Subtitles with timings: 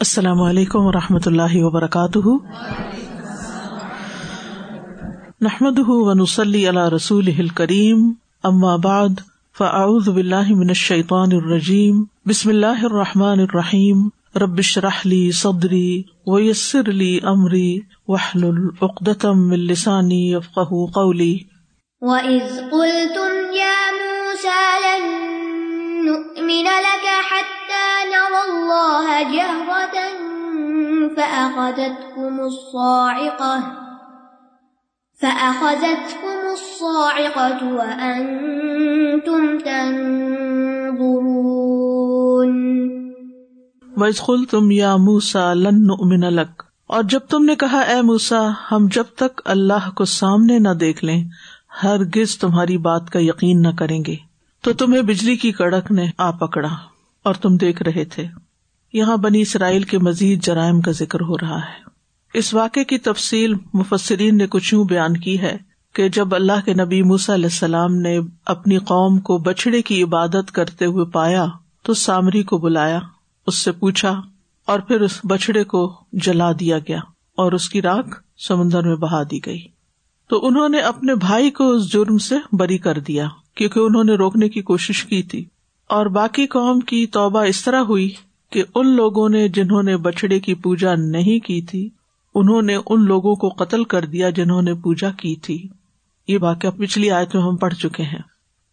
[0.00, 2.28] السلام علیکم و رحمۃ اللہ وبرکاتہ۔
[5.40, 9.08] نحمد ونسلی علی رسول کریم اما بعد،
[9.58, 17.78] فاعوذ باللہ من الشیطان الرجیم، بسم اللہ الرحمٰن الرحیم ربش رحلی صدری ویسر لی امری
[18.08, 21.38] وحل العقدم من لسانی یفقہ قولی۔
[22.00, 25.04] وَإِذْ قُلْتُمْ يَا مُوسَى لَن
[26.04, 27.57] نُّؤْمِنَ لَكَ حَتَّىٰ
[28.10, 29.96] نَرَى اللَّهَ جَهْرَةً
[31.16, 33.60] فَأَخَذَتْكُمُ الصَّاعِقَةُ
[35.20, 40.28] فَأَخَذَتْكُمُ الصَّاعِقَةُ وَأَنتُمْ تَنظُرُونَ.
[43.96, 48.86] وَإِذْ قُلْتُمْ يَا مُوسَى لَن نُّؤْمِنَ لَكَ، اور جب تم نے کہا اے موسا ہم
[48.92, 51.24] جب تک اللہ کو سامنے نہ دیکھ لیں،
[51.82, 54.14] ہرگز تمہاری بات کا یقین نہ کریں گے۔
[54.62, 56.68] تو تمہیں بجلی کی کڑک نے آ پکڑا۔
[57.28, 58.26] اور تم دیکھ رہے تھے۔
[58.92, 61.88] یہاں بنی اسرائیل کے مزید جرائم کا ذکر ہو رہا ہے۔
[62.34, 65.56] اس واقعے کی تفصیل مفسرین نے کچھ یوں بیان کی ہے
[65.94, 70.52] کہ جب اللہ کے نبی موسا علیہ السلام نے اپنی قوم کو بچڑے کی عبادت
[70.52, 71.46] کرتے ہوئے پایا
[71.82, 72.98] تو سامری کو بلایا،
[73.46, 74.20] اس سے پوچھا
[74.66, 76.98] اور پھر اس بچڑے کو جلا دیا گیا
[77.36, 79.60] اور اس کی راکھ سمندر میں بہا دی گئی۔
[80.28, 84.14] تو انہوں نے اپنے بھائی کو اس جرم سے بری کر دیا کیونکہ انہوں نے
[84.14, 85.44] روکنے کی کوشش کی تھی۔
[85.88, 88.10] اور باقی قوم کی توبہ اس طرح ہوئی
[88.50, 91.88] کہ ان لوگوں نے جنہوں نے بچڑے کی پوجا نہیں کی تھی،
[92.34, 95.68] انہوں نے ان لوگوں کو قتل کر دیا جنہوں نے پوجا کی تھی۔
[96.28, 98.18] یہ واقعہ پچھلی آیت میں ہم پڑھ چکے ہیں۔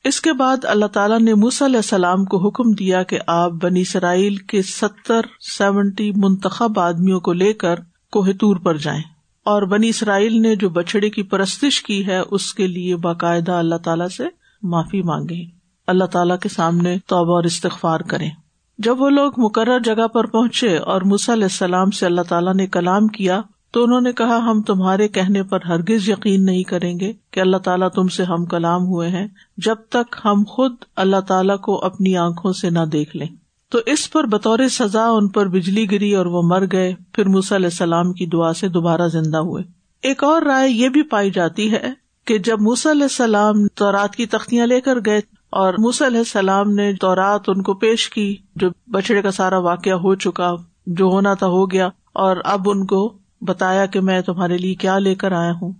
[0.03, 3.81] اس کے بعد اللہ تعالیٰ نے موس علیہ السلام کو حکم دیا کہ آپ بنی
[3.81, 7.75] اسرائیل کے ستر، سیونٹی منتخب آدمیوں کو لے کر
[8.11, 9.03] کوہتور پر جائیں۔
[9.43, 13.75] اور بنی اسرائیل نے جو بچڑے کی پرستش کی ہے، اس کے لیے باقاعدہ اللہ
[13.75, 14.23] تعالیٰ سے
[14.61, 18.29] معافی مانگے اللہ تعالیٰ کے سامنے توبہ اور استغفار کریں۔
[18.77, 22.67] جب وہ لوگ مقرر جگہ پر پہنچے اور موسی علیہ السلام سے اللہ تعالیٰ نے
[22.67, 23.41] کلام کیا،
[23.71, 27.57] تو انہوں نے کہا، ہم تمہارے کہنے پر ہرگز یقین نہیں کریں گے کہ اللہ
[27.57, 32.17] تعالیٰ تم سے ہم کلام ہوئے ہیں، جب تک ہم خود اللہ تعالیٰ کو اپنی
[32.17, 33.27] آنکھوں سے نہ دیکھ لیں۔
[33.71, 37.55] تو اس پر بطور سزا ان پر بجلی گری اور وہ مر گئے۔ پھر موسی
[37.55, 39.63] علیہ السلام کی دعا سے دوبارہ زندہ ہوئے۔
[40.01, 41.93] ایک اور رائے یہ بھی پائی جاتی ہے
[42.25, 46.71] کہ جب موسی علیہ السلام تورات کی تختیاں لے کر گئے اور موسی علیہ السلام
[46.71, 50.55] نے تورات ان کو پیش کی، جو بچڑے کا سارا واقعہ ہو چکا،
[50.87, 54.99] جو ہونا تھا ہو گیا، اور اب ان کو بتایا کہ میں تمہارے لیے کیا
[54.99, 55.71] لے کر آیا ہوں۔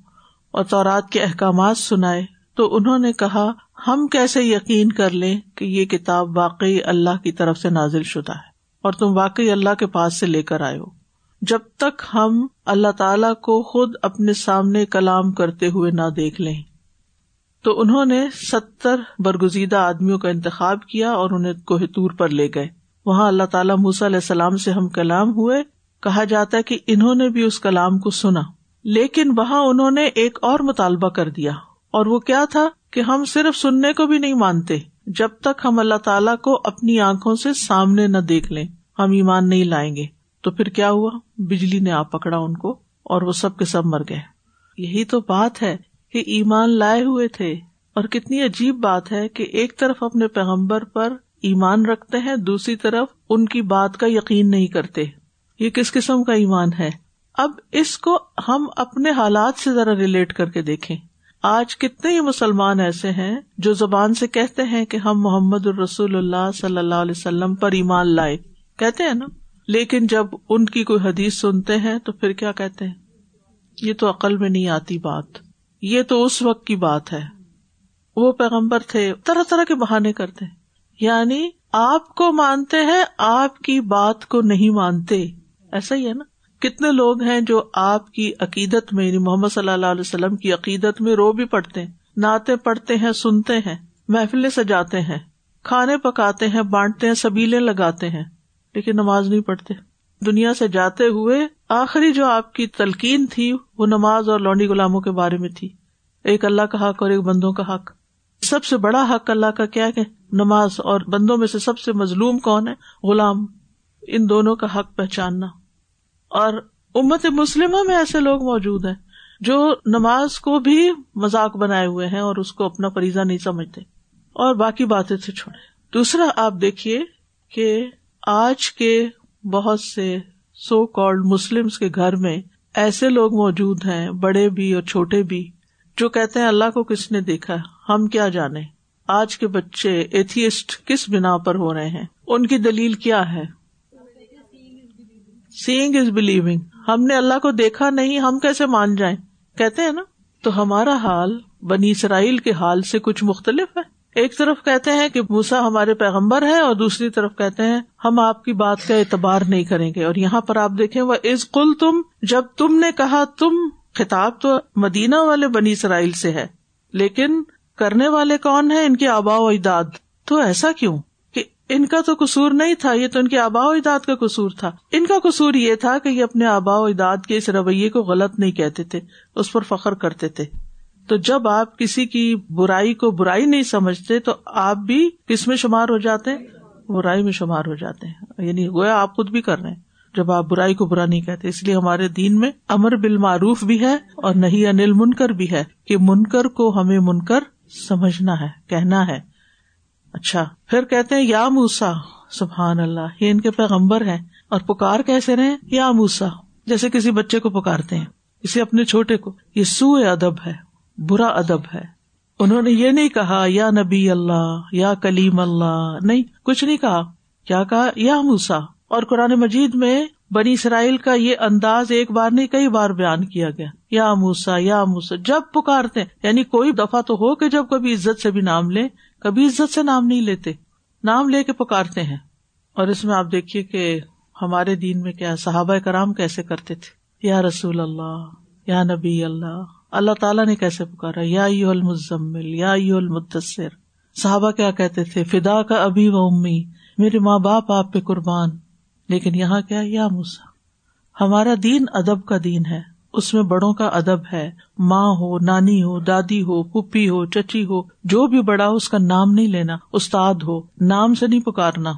[0.52, 3.52] اور تورات کے احکامات سنائے۔ تو انہوں نے کہا،
[3.88, 8.32] ہم کیسے یقین کر لیں کہ یہ کتاب واقعی اللہ کی طرف سے نازل شدہ
[8.32, 8.50] ہے،
[8.82, 10.86] اور تم واقعی اللہ کے پاس سے لے کر آئے ہو۔
[11.42, 16.62] جب تک ہم اللہ تعالی کو خود اپنے سامنے کلام کرتے ہوئے نہ دیکھ لیں۔
[17.66, 22.68] تو انہوں نے ستر برگزیدہ آدمیوں کا انتخاب کیا اور انہیں کوہتور پر لے گئے۔
[23.06, 25.64] وہاں اللہ تعالیٰ موسی علیہ السلام سے ہم کلام ہوئے۔
[26.02, 28.42] کہا جاتا ہے کہ انہوں نے بھی اس کلام کو سنا۔
[28.84, 31.52] لیکن وہاں انہوں نے ایک اور مطالبہ کر دیا۔
[31.92, 34.78] اور وہ کیا تھا کہ ہم صرف سننے کو بھی نہیں مانتے،
[35.08, 38.66] جب تک ہم اللہ تعالیٰ کو اپنی آنکھوں سے سامنے نہ دیکھ لیں،
[39.00, 40.06] ہم ایمان نہیں لائیں گے۔
[40.42, 42.72] تو پھر کیا ہوا؟ بجلی نے آ پکڑا ان کو
[43.04, 44.20] اور وہ سب کے سب مر گئے۔
[44.78, 45.78] یہی تو بات ہے
[46.16, 47.52] کہ ایمان لائے ہوئے تھے۔
[47.94, 52.76] اور کتنی عجیب بات ہے کہ ایک طرف اپنے پیغمبر پر ایمان رکھتے ہیں، دوسری
[52.76, 55.04] طرف ان کی بات کا یقین نہیں کرتے۔
[55.60, 56.90] یہ کس قسم کا ایمان ہے؟
[57.38, 58.18] اب اس کو
[58.48, 60.98] ہم اپنے حالات سے ذرا ریلیٹ کر کے دیکھیں۔
[61.44, 66.16] آج کتنے ہی مسلمان ایسے ہیں جو زبان سے کہتے ہیں کہ ہم محمد الرسول
[66.16, 68.38] اللہ صلی اللہ علیہ وسلم پر ایمان لائے۔
[68.78, 69.26] کہتے ہیں نا،
[69.68, 72.94] لیکن جب ان کی کوئی حدیث سنتے ہیں تو پھر کیا کہتے ہیں؟
[73.82, 75.45] یہ تو عقل میں نہیں آتی بات۔
[75.88, 77.22] یہ تو اس وقت کی بات ہے۔
[78.16, 80.46] وہ پیغمبر تھے، طرح طرح کے بہانے کرتے۔
[81.00, 85.26] یعنی آپ کو مانتے ہیں، آپ کی بات کو نہیں مانتے۔
[85.72, 86.24] ایسا ہی ہے نا۔
[86.60, 90.54] کتنے لوگ ہیں جو آپ کی عقیدت میں یعنی محمد صلی اللہ علیہ وسلم کی
[90.54, 93.76] عقیدت میں رو بھی پڑتے ہیں، نعتیں پڑھتے ہیں، سنتے ہیں،
[94.08, 95.20] محفلیں سجاتے ہیں،
[95.64, 98.24] کھانے پکاتے ہیں، بانٹتے ہیں سبیلے لگاتے ہیں،
[98.76, 99.74] لیکن نماز نہیں پڑھتے۔
[100.26, 105.02] دنیا سے جاتے ہوئے آخری جو آپ کی تلقین تھی وہ نماز اور لونڈی غلاموں
[105.02, 105.70] کے بارے میں تھی۔
[106.24, 107.92] ایک اللہ کا حق اور ایک بندوں کا حق۔
[108.42, 110.02] سب سے بڑا حق اللہ کا کیا کہ
[110.32, 112.74] نماز اور بندوں میں سے سب سے مظلوم کون ہے؟
[113.08, 113.46] غلام۔
[114.08, 115.46] ان دونوں کا حق پہچاننا۔
[116.28, 116.54] اور
[116.96, 118.96] امت مسلمہ میں ایسے لوگ موجود ہیں
[119.40, 123.82] جو نماز کو بھی مذاق بنائے ہوئے ہیں اور اس کو اپنا فریضہ نہیں سمجھتے۔
[124.16, 125.58] اور باقی باتیں سے چھوڑے
[125.94, 127.04] دوسرا، آپ دیکھیے
[127.50, 127.88] کہ
[128.28, 129.08] آج کے
[129.44, 130.18] بہت سے
[130.56, 132.42] سو کالڈ مسلم کے گھر میں
[132.76, 135.52] ایسے لوگ موجود ہیں، بڑے بھی اور چھوٹے بھی،
[135.98, 137.56] جو کہتے ہیں اللہ کو کس نے دیکھا؟
[137.90, 138.62] ہم کیا جانے؟
[139.08, 143.44] آج کے بچے ایتھیسٹ کس بنا پر ہو رہے ہیں؟ ان کی دلیل کیا ہے؟
[145.66, 149.16] سینگ از بلیونگ ہم نے اللہ کو دیکھا نہیں، ہم کیسے مان جائیں؟
[149.58, 150.04] کہتے ہیں نا،
[150.42, 155.10] تو ہمارا حال بنی اسرائیل کے حال سے کچھ مختلف ہے۔ ایک طرف کہتے ہیں
[155.10, 158.96] کہ موسا ہمارے پیغمبر ہے اور دوسری طرف کہتے ہیں ہم آپ کی بات کا
[158.96, 162.76] اعتبار نہیں کریں گے اور یہاں پر آپ دیکھیں وہ از کل تم جب تم
[162.76, 163.56] نے کہا، تم
[163.94, 166.48] خطاب تو مدینہ والے بنی اسرائیل سے ہے،
[166.94, 167.44] لیکن
[167.76, 169.84] کرنے والے کون ہیں؟ ان کے آبا و اجداد۔
[170.26, 170.98] تو ایسا کیوں؟
[171.34, 174.16] کہ ان کا تو قصور نہیں تھا، یہ تو ان کے آبا و اجداد کا
[174.16, 177.50] قصور تھا۔ ان کا قصور یہ تھا کہ یہ اپنے آبا و اجداد کے اس
[177.50, 179.00] رویے کو غلط نہیں کہتے تھے،
[179.36, 180.65] اس پر فخر کرتے تھے۔
[181.08, 185.56] تو جب آپ کسی کی برائی کو برائی نہیں سمجھتے تو آپ بھی کس میں
[185.56, 186.38] شمار ہو جاتے ہیں؟
[186.92, 189.80] برائی میں شمار ہو جاتے ہیں۔ یعنی گویا آپ خود بھی کر رہے ہیں۔
[190.16, 193.64] جب آپ برائی کو برا نہیں کہتے، اس لیے ہمارے دین میں امر بال معروف
[193.64, 197.40] بھی ہے اور نہیں انل منکر بھی ہے کہ منکر کو ہمیں منکر
[197.88, 199.20] سمجھنا ہے، کہنا ہے۔
[200.14, 201.94] اچھا پھر کہتے ہیں، یا موسا
[202.30, 206.28] سبحان اللہ، یہ ان کے پیغمبر ہیں۔ اور پکار کیسے رہے یا موسا
[206.66, 208.06] جیسے کسی بچے کو پکارتے ہیں،
[208.44, 210.65] کسی اپنے چھوٹے کو۔ یہ سو ادب ہے۔
[210.98, 211.96] برا ادب ہے۔
[212.40, 217.02] انہوں نے یہ نہیں کہا، یا نبی اللہ، یا کلیم اللہ، نہیں، کچھ نہیں کہا۔
[217.46, 218.58] کیا کہا؟ یا موسا
[218.88, 223.26] اور قرآن مجید میں بنی اسرائیل کا یہ انداز ایک بار نہیں، کئی بار بیان
[223.26, 227.66] کیا گیا۔ یا موسا یا موسا جب پکارتے یعنی کوئی دفعہ تو ہو کہ جب
[227.70, 228.88] کبھی عزت سے بھی نام لے
[229.20, 230.52] کبھی عزت سے نام نہیں لیتے۔
[231.04, 232.18] نام لے کے پکارتے ہیں۔
[232.74, 234.00] اور اس میں آپ دیکھیے کہ
[234.42, 238.26] ہمارے دین میں کیا، صحابہ کرام کیسے کرتے تھے؟ یا رسول اللہ،
[238.68, 243.68] یا نبی اللہ۔ اللہ تعالیٰ نے کیسے پکارا؟ یا یو المزمل، یا یو المدثر۔
[244.22, 246.64] صحابہ کیا کہتے تھے؟ فدا کا ابھی و امی،
[246.98, 248.50] میرے ماں باپ آپ پہ قربان۔
[249.10, 250.46] لیکن یہاں کیا؟ یا موسا
[251.24, 252.82] ہمارا دین ادب کا دین ہے۔
[253.14, 257.66] اس میں بڑوں کا ادب ہے۔ ماں ہو، نانی ہو، دادی ہو پپی ہو، چچی
[257.66, 261.40] ہو، جو بھی بڑا ہو، اس کا نام نہیں لینا۔ استاد ہو، نام سے نہیں
[261.40, 261.94] پکارنا۔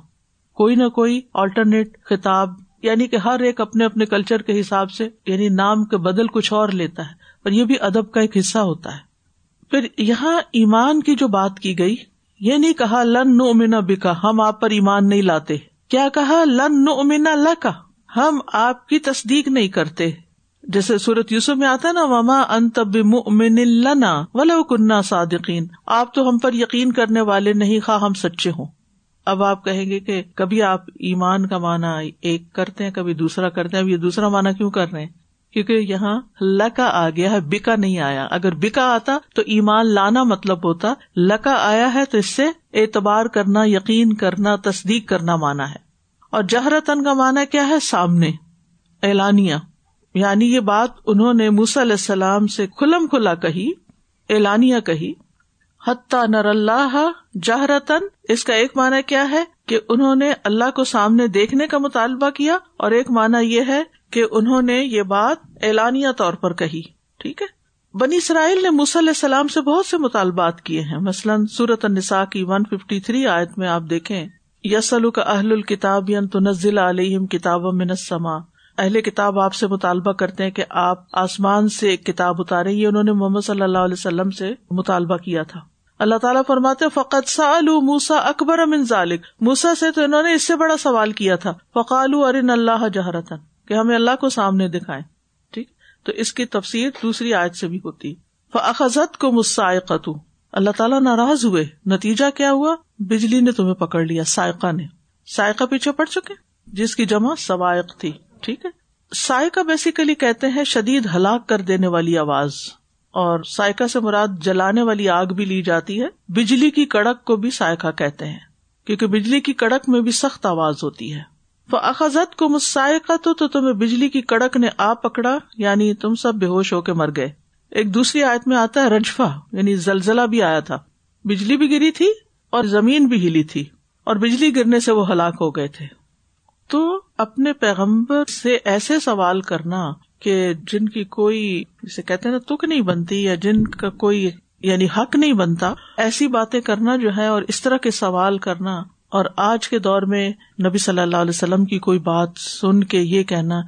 [0.54, 2.50] کوئی نہ کوئی آلٹرنیٹ خطاب
[2.84, 6.54] یعنی کہ ہر ایک اپنے اپنے کلچر کے حساب سے یعنی نام کے بدل کچھ
[6.54, 9.00] اور لیتا ہے۔ اور یہ بھی ادب کا ایک حصہ ہوتا ہے۔
[9.72, 11.96] پھر یہاں ایمان کی جو بات کی گئی،
[12.40, 15.58] یہ نہیں کہا، لن نو امنا بکا، ہم آپ پر ایمان نہیں لاتے۔
[15.88, 17.72] کیا کہا؟ لن نو امنا لکا
[18.16, 20.12] ہم آپ کی تصدیق نہیں کرتے۔
[20.64, 22.96] جیسے سورت یوسف میں آتا نا، وما ان تب
[23.28, 28.14] من لنا ولو کنہ صادقین۔ آپ تو ہم پر یقین کرنے والے نہیں، خواہ ہم
[28.14, 28.66] سچے ہوں۔
[29.26, 33.50] اب آپ کہیں گے کہ کبھی آپ ایمان کا مانا ایک کرتے ہیں، کبھی دوسرا
[33.50, 35.27] کرتے ہیں، اب یہ دوسرا مانا کیوں کر رہے ہیں؟
[35.58, 40.24] کیونکہ یہاں لکا آ گیا ہے، بکا نہیں آیا۔ اگر بکا آتا تو ایمان لانا
[40.24, 45.70] مطلب ہوتا۔ لکا آیا ہے تو اس سے اعتبار کرنا، یقین کرنا، تصدیق کرنا مانا
[45.70, 45.76] ہے۔
[46.30, 48.32] اور جہرتن کا مانا کیا ہے؟ سامنے،
[49.04, 49.56] اعلانیہ۔
[50.14, 53.72] یعنی یہ بات انہوں نے موس علیہ السلام سے کھلم کھلا کہی،
[54.30, 55.14] اعلانیہ کہی۔
[55.88, 57.12] حتیٰ نر اللہ
[57.44, 61.78] جہرتن اس کا ایک مانا کیا ہے؟ کہ انہوں نے اللہ کو سامنے دیکھنے کا
[61.78, 66.54] مطالبہ کیا۔ اور ایک مانا یہ ہے کہ انہوں نے یہ بات اعلانیہ طور پر
[66.54, 66.82] کہی،
[67.18, 67.48] ٹھیک ہے؟
[67.98, 72.44] بنی اسرائیل نے علیہ السلام سے بہت سے مطالبات کیے ہیں۔ مثلاً سورت النساء کی
[72.44, 74.28] ون ففٹی تھری آیت میں آپ دیکھیں
[74.64, 76.40] یسل کا اہل الکتاب تو
[76.90, 78.38] علیہم کتاب منسما
[78.78, 82.88] اہل کتاب آپ سے مطالبہ کرتے ہیں کہ آپ آسمان سے ایک کتاب اتارے یہ
[82.88, 85.60] انہوں نے محمد صلی اللہ علیہ وسلم سے مطالبہ کیا تھا۔
[86.00, 90.48] اللہ تعالیٰ فرماتے فقط سال موسا اکبر امن ذالک موسا سے تو انہوں نے اس
[90.48, 93.36] سے بڑا سوال کیا تھا فقالو ارن اللہ جہرتن
[93.68, 95.02] کہ ہمیں اللہ کو سامنے دکھائے
[96.08, 98.16] تو اس کی تفسیر دوسری آیت سے بھی ہوتی۔
[98.54, 100.10] فضت کو مسائقت
[100.52, 104.84] اللہ تعالیٰ ناراض ہوئے۔ نتیجہ کیا ہوا؟ بجلی نے تمہیں پکڑ لیا، سائقہ نے۔
[105.26, 106.34] سائقہ پیچھے پڑ چکے،
[106.68, 108.12] جس کی جمع سوائق تھی،
[108.42, 108.70] ٹھیک ہے؟
[109.16, 112.54] سائکا بیسیکلی کہتے ہیں شدید ہلاک کر دینے والی آواز۔
[113.12, 117.36] اور سائکا سے مراد جلانے والی آگ بھی لی جاتی ہے۔ بجلی کی کڑک کو
[117.36, 118.40] بھی سائکا کہتے ہیں،
[118.86, 121.37] کیونکہ بجلی کی کڑک میں بھی سخت آواز ہوتی ہے۔
[121.72, 126.46] اخذت کو مسائقہ تو تمہیں بجلی کی کڑک نے آ پکڑا یعنی تم سب بے
[126.46, 127.30] ہوش ہو کے مر گئے۔
[127.72, 130.78] ایک دوسری آیت میں آتا ہے رجفا یعنی زلزلہ بھی آیا تھا۔
[131.26, 132.12] بجلی بھی گری تھی
[132.50, 133.64] اور زمین بھی ہلی تھی،
[134.04, 135.86] اور بجلی گرنے سے وہ ہلاک ہو گئے تھے۔
[136.68, 142.64] تو اپنے پیغمبر سے ایسے سوال کرنا کہ جن کی کوئی، جسے کہتے نا، تک
[142.64, 144.30] نہیں بنتی یا جن کا کوئی
[144.62, 148.84] یعنی حق نہیں بنتا، ایسی باتیں کرنا جو ہے اور اس طرح کے سوال کرنا
[149.18, 150.30] اور آج کے دور میں
[150.66, 152.30] نبی صلی اللہ علیہ وسلم کی کوئی بات
[152.62, 153.62] سن کے یہ کہنا،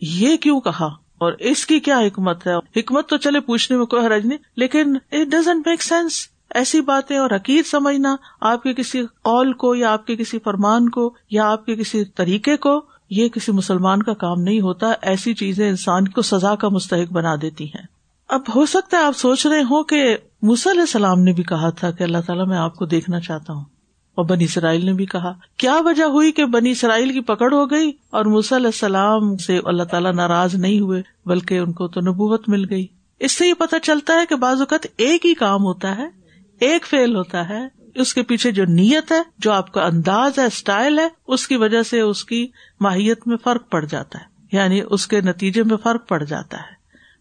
[0.00, 0.86] یہ کیوں کہا؟
[1.18, 4.96] اور اس کی کیا حکمت ہے؟ حکمت تو چلے پوچھنے میں کوئی حرج نہیں، لیکن
[5.12, 9.92] اٹ ڈزنٹ میک سینس ایسی باتیں اور حقیق سمجھنا آپ کے کسی قول کو یا
[9.92, 14.14] آپ کے کسی فرمان کو یا آپ کے کسی طریقے کو، یہ کسی مسلمان کا
[14.14, 17.86] کام نہیں ہوتا۔ ایسی چیزیں انسان کو سزا کا مستحق بنا دیتی ہیں۔
[18.28, 21.90] اب ہو سکتا ہے آپ سوچ رہے ہوں کہ علیہ السلام نے بھی کہا تھا
[21.90, 23.64] کہ اللہ تعالیٰ میں آپ کو دیکھنا چاہتا ہوں۔
[24.16, 27.70] اور بنی اسرائیل نے بھی کہا، کیا وجہ ہوئی کہ بنی اسرائیل کی پکڑ ہو
[27.70, 32.48] گئی اور علیہ السلام سے اللہ تعالیٰ ناراض نہیں ہوئے، بلکہ ان کو تو نبوت
[32.48, 32.86] مل گئی۔
[33.20, 36.06] اس سے یہ پتا چلتا ہے کہ بعض اوقات ایک ہی کام ہوتا ہے،
[36.60, 40.44] ایک فیل ہوتا ہے۔ اس کے پیچھے جو نیت ہے، جو آپ کا انداز ہے
[40.44, 42.46] اسٹائل ہے، اس کی وجہ سے اس کی
[42.80, 46.76] ماہیت میں فرق پڑ جاتا ہے۔ یعنی اس کے نتیجے میں فرق پڑ جاتا ہے۔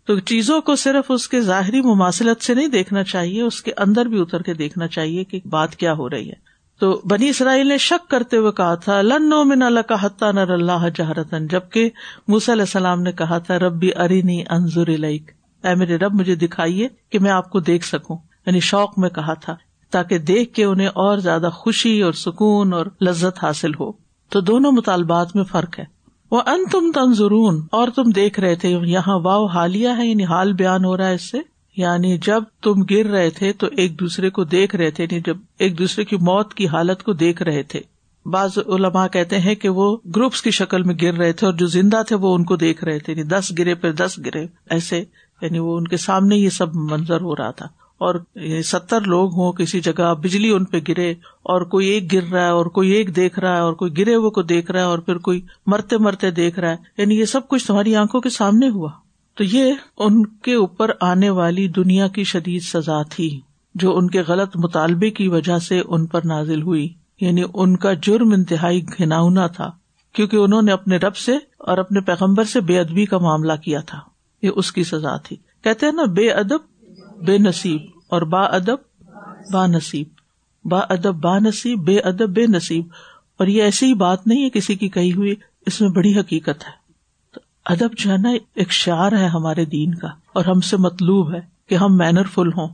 [0.06, 4.06] تو چیزوں کو صرف اس کے ظاہری مماثلت سے نہیں دیکھنا چاہیے، اس کے اندر
[4.06, 7.78] بھی اتر کے دیکھنا چاہیے کہ بات کیا ہو رہی ہے۔ تو بنی اسرائیل نے
[7.78, 11.90] شک کرتے ہوئے کہا تھا، لن من اللہ کا حتہ نر اللہ جہرتن جبکہ
[12.28, 15.32] موسی علیہ السلام نے کہا تھا، ربی ارینی انضر الک
[15.64, 18.18] اے میرے رب، مجھے دکھائیے کہ میں آپ کو دیکھ سکوں.
[18.46, 19.56] یعنی شوق میں کہا تھا،
[19.92, 23.92] تاکہ دیکھ کے انہیں اور زیادہ خوشی اور سکون اور لذت حاصل ہو۔
[24.30, 25.86] تو دونوں مطالبات میں فرق ہے۔
[26.32, 30.54] وہ ان تم تنظرون اور تم دیکھ رہے تھے، یہاں واؤ حالیہ ہے یعنی حال
[30.54, 31.38] بیان ہو رہا ہے اس سے؟
[31.78, 35.38] یعنی جب تم گر رہے تھے تو ایک دوسرے کو دیکھ رہے تھے یعنی جب
[35.60, 37.82] ایک دوسرے کی موت کی حالت کو دیکھ رہے تھے۔
[38.26, 41.68] بعض علماء کہتے ہیں کہ وہ گروپس کی شکل میں گر رہے تھے اور جو
[41.68, 45.04] زندہ تھے وہ ان کو دیکھ رہے تھے یعنی دس گرے پھر دس گرے، ایسے
[45.42, 47.66] یعنی وہ ان کے سامنے یہ سب منظر ہو رہا تھا۔
[47.98, 51.12] اور یعنی ستر لوگ ہوں، کسی جگہ بجلی ان پہ گرے
[51.44, 54.16] اور کوئی ایک گر رہا ہے اور کوئی ایک دیکھ رہا ہے اور کوئی گرے
[54.16, 57.26] ہوئے کو دیکھ رہا ہے اور پھر کوئی مرتے مرتے دیکھ رہا ہے۔ یعنی یہ
[57.26, 58.90] سب کچھ تمہاری آنکھوں کے سامنے ہوا۔
[59.36, 63.42] تو یہ ان کے اوپر آنے والی دنیا کی شدید سزا تھی،
[63.76, 67.94] جو ان کے غلط مطالبے کی وجہ سے ان پر نازل ہوئی۔ یعنی ان کا
[67.94, 69.72] جرم انتہائی گھناؤنا تھا،
[70.14, 73.80] کیونکہ انہوں نے اپنے رب سے اور اپنے پیغمبر سے بے ادبی کا معاملہ کیا
[73.80, 74.00] تھا۔
[74.42, 76.88] یہ اس کی سزا تھی۔ کہتے ہیں نا، بے ادب،
[77.26, 79.06] بے نصیب، اور با ادب،
[79.54, 80.08] با نصیب۔
[80.66, 82.86] با ادب، با نصیب، بے ادب، بے نصیب۔
[83.40, 86.64] اور یہ ایسی ہی بات نہیں ہے کسی کی کہی ہوئی، اس میں بڑی حقیقت
[86.64, 86.85] ہے۔
[87.66, 91.40] ادب جو ہے نا، ایک شعر ہے ہمارے دین کا، اور ہم سے مطلوب ہے
[91.68, 92.68] کہ ہم مینر فل ہوں۔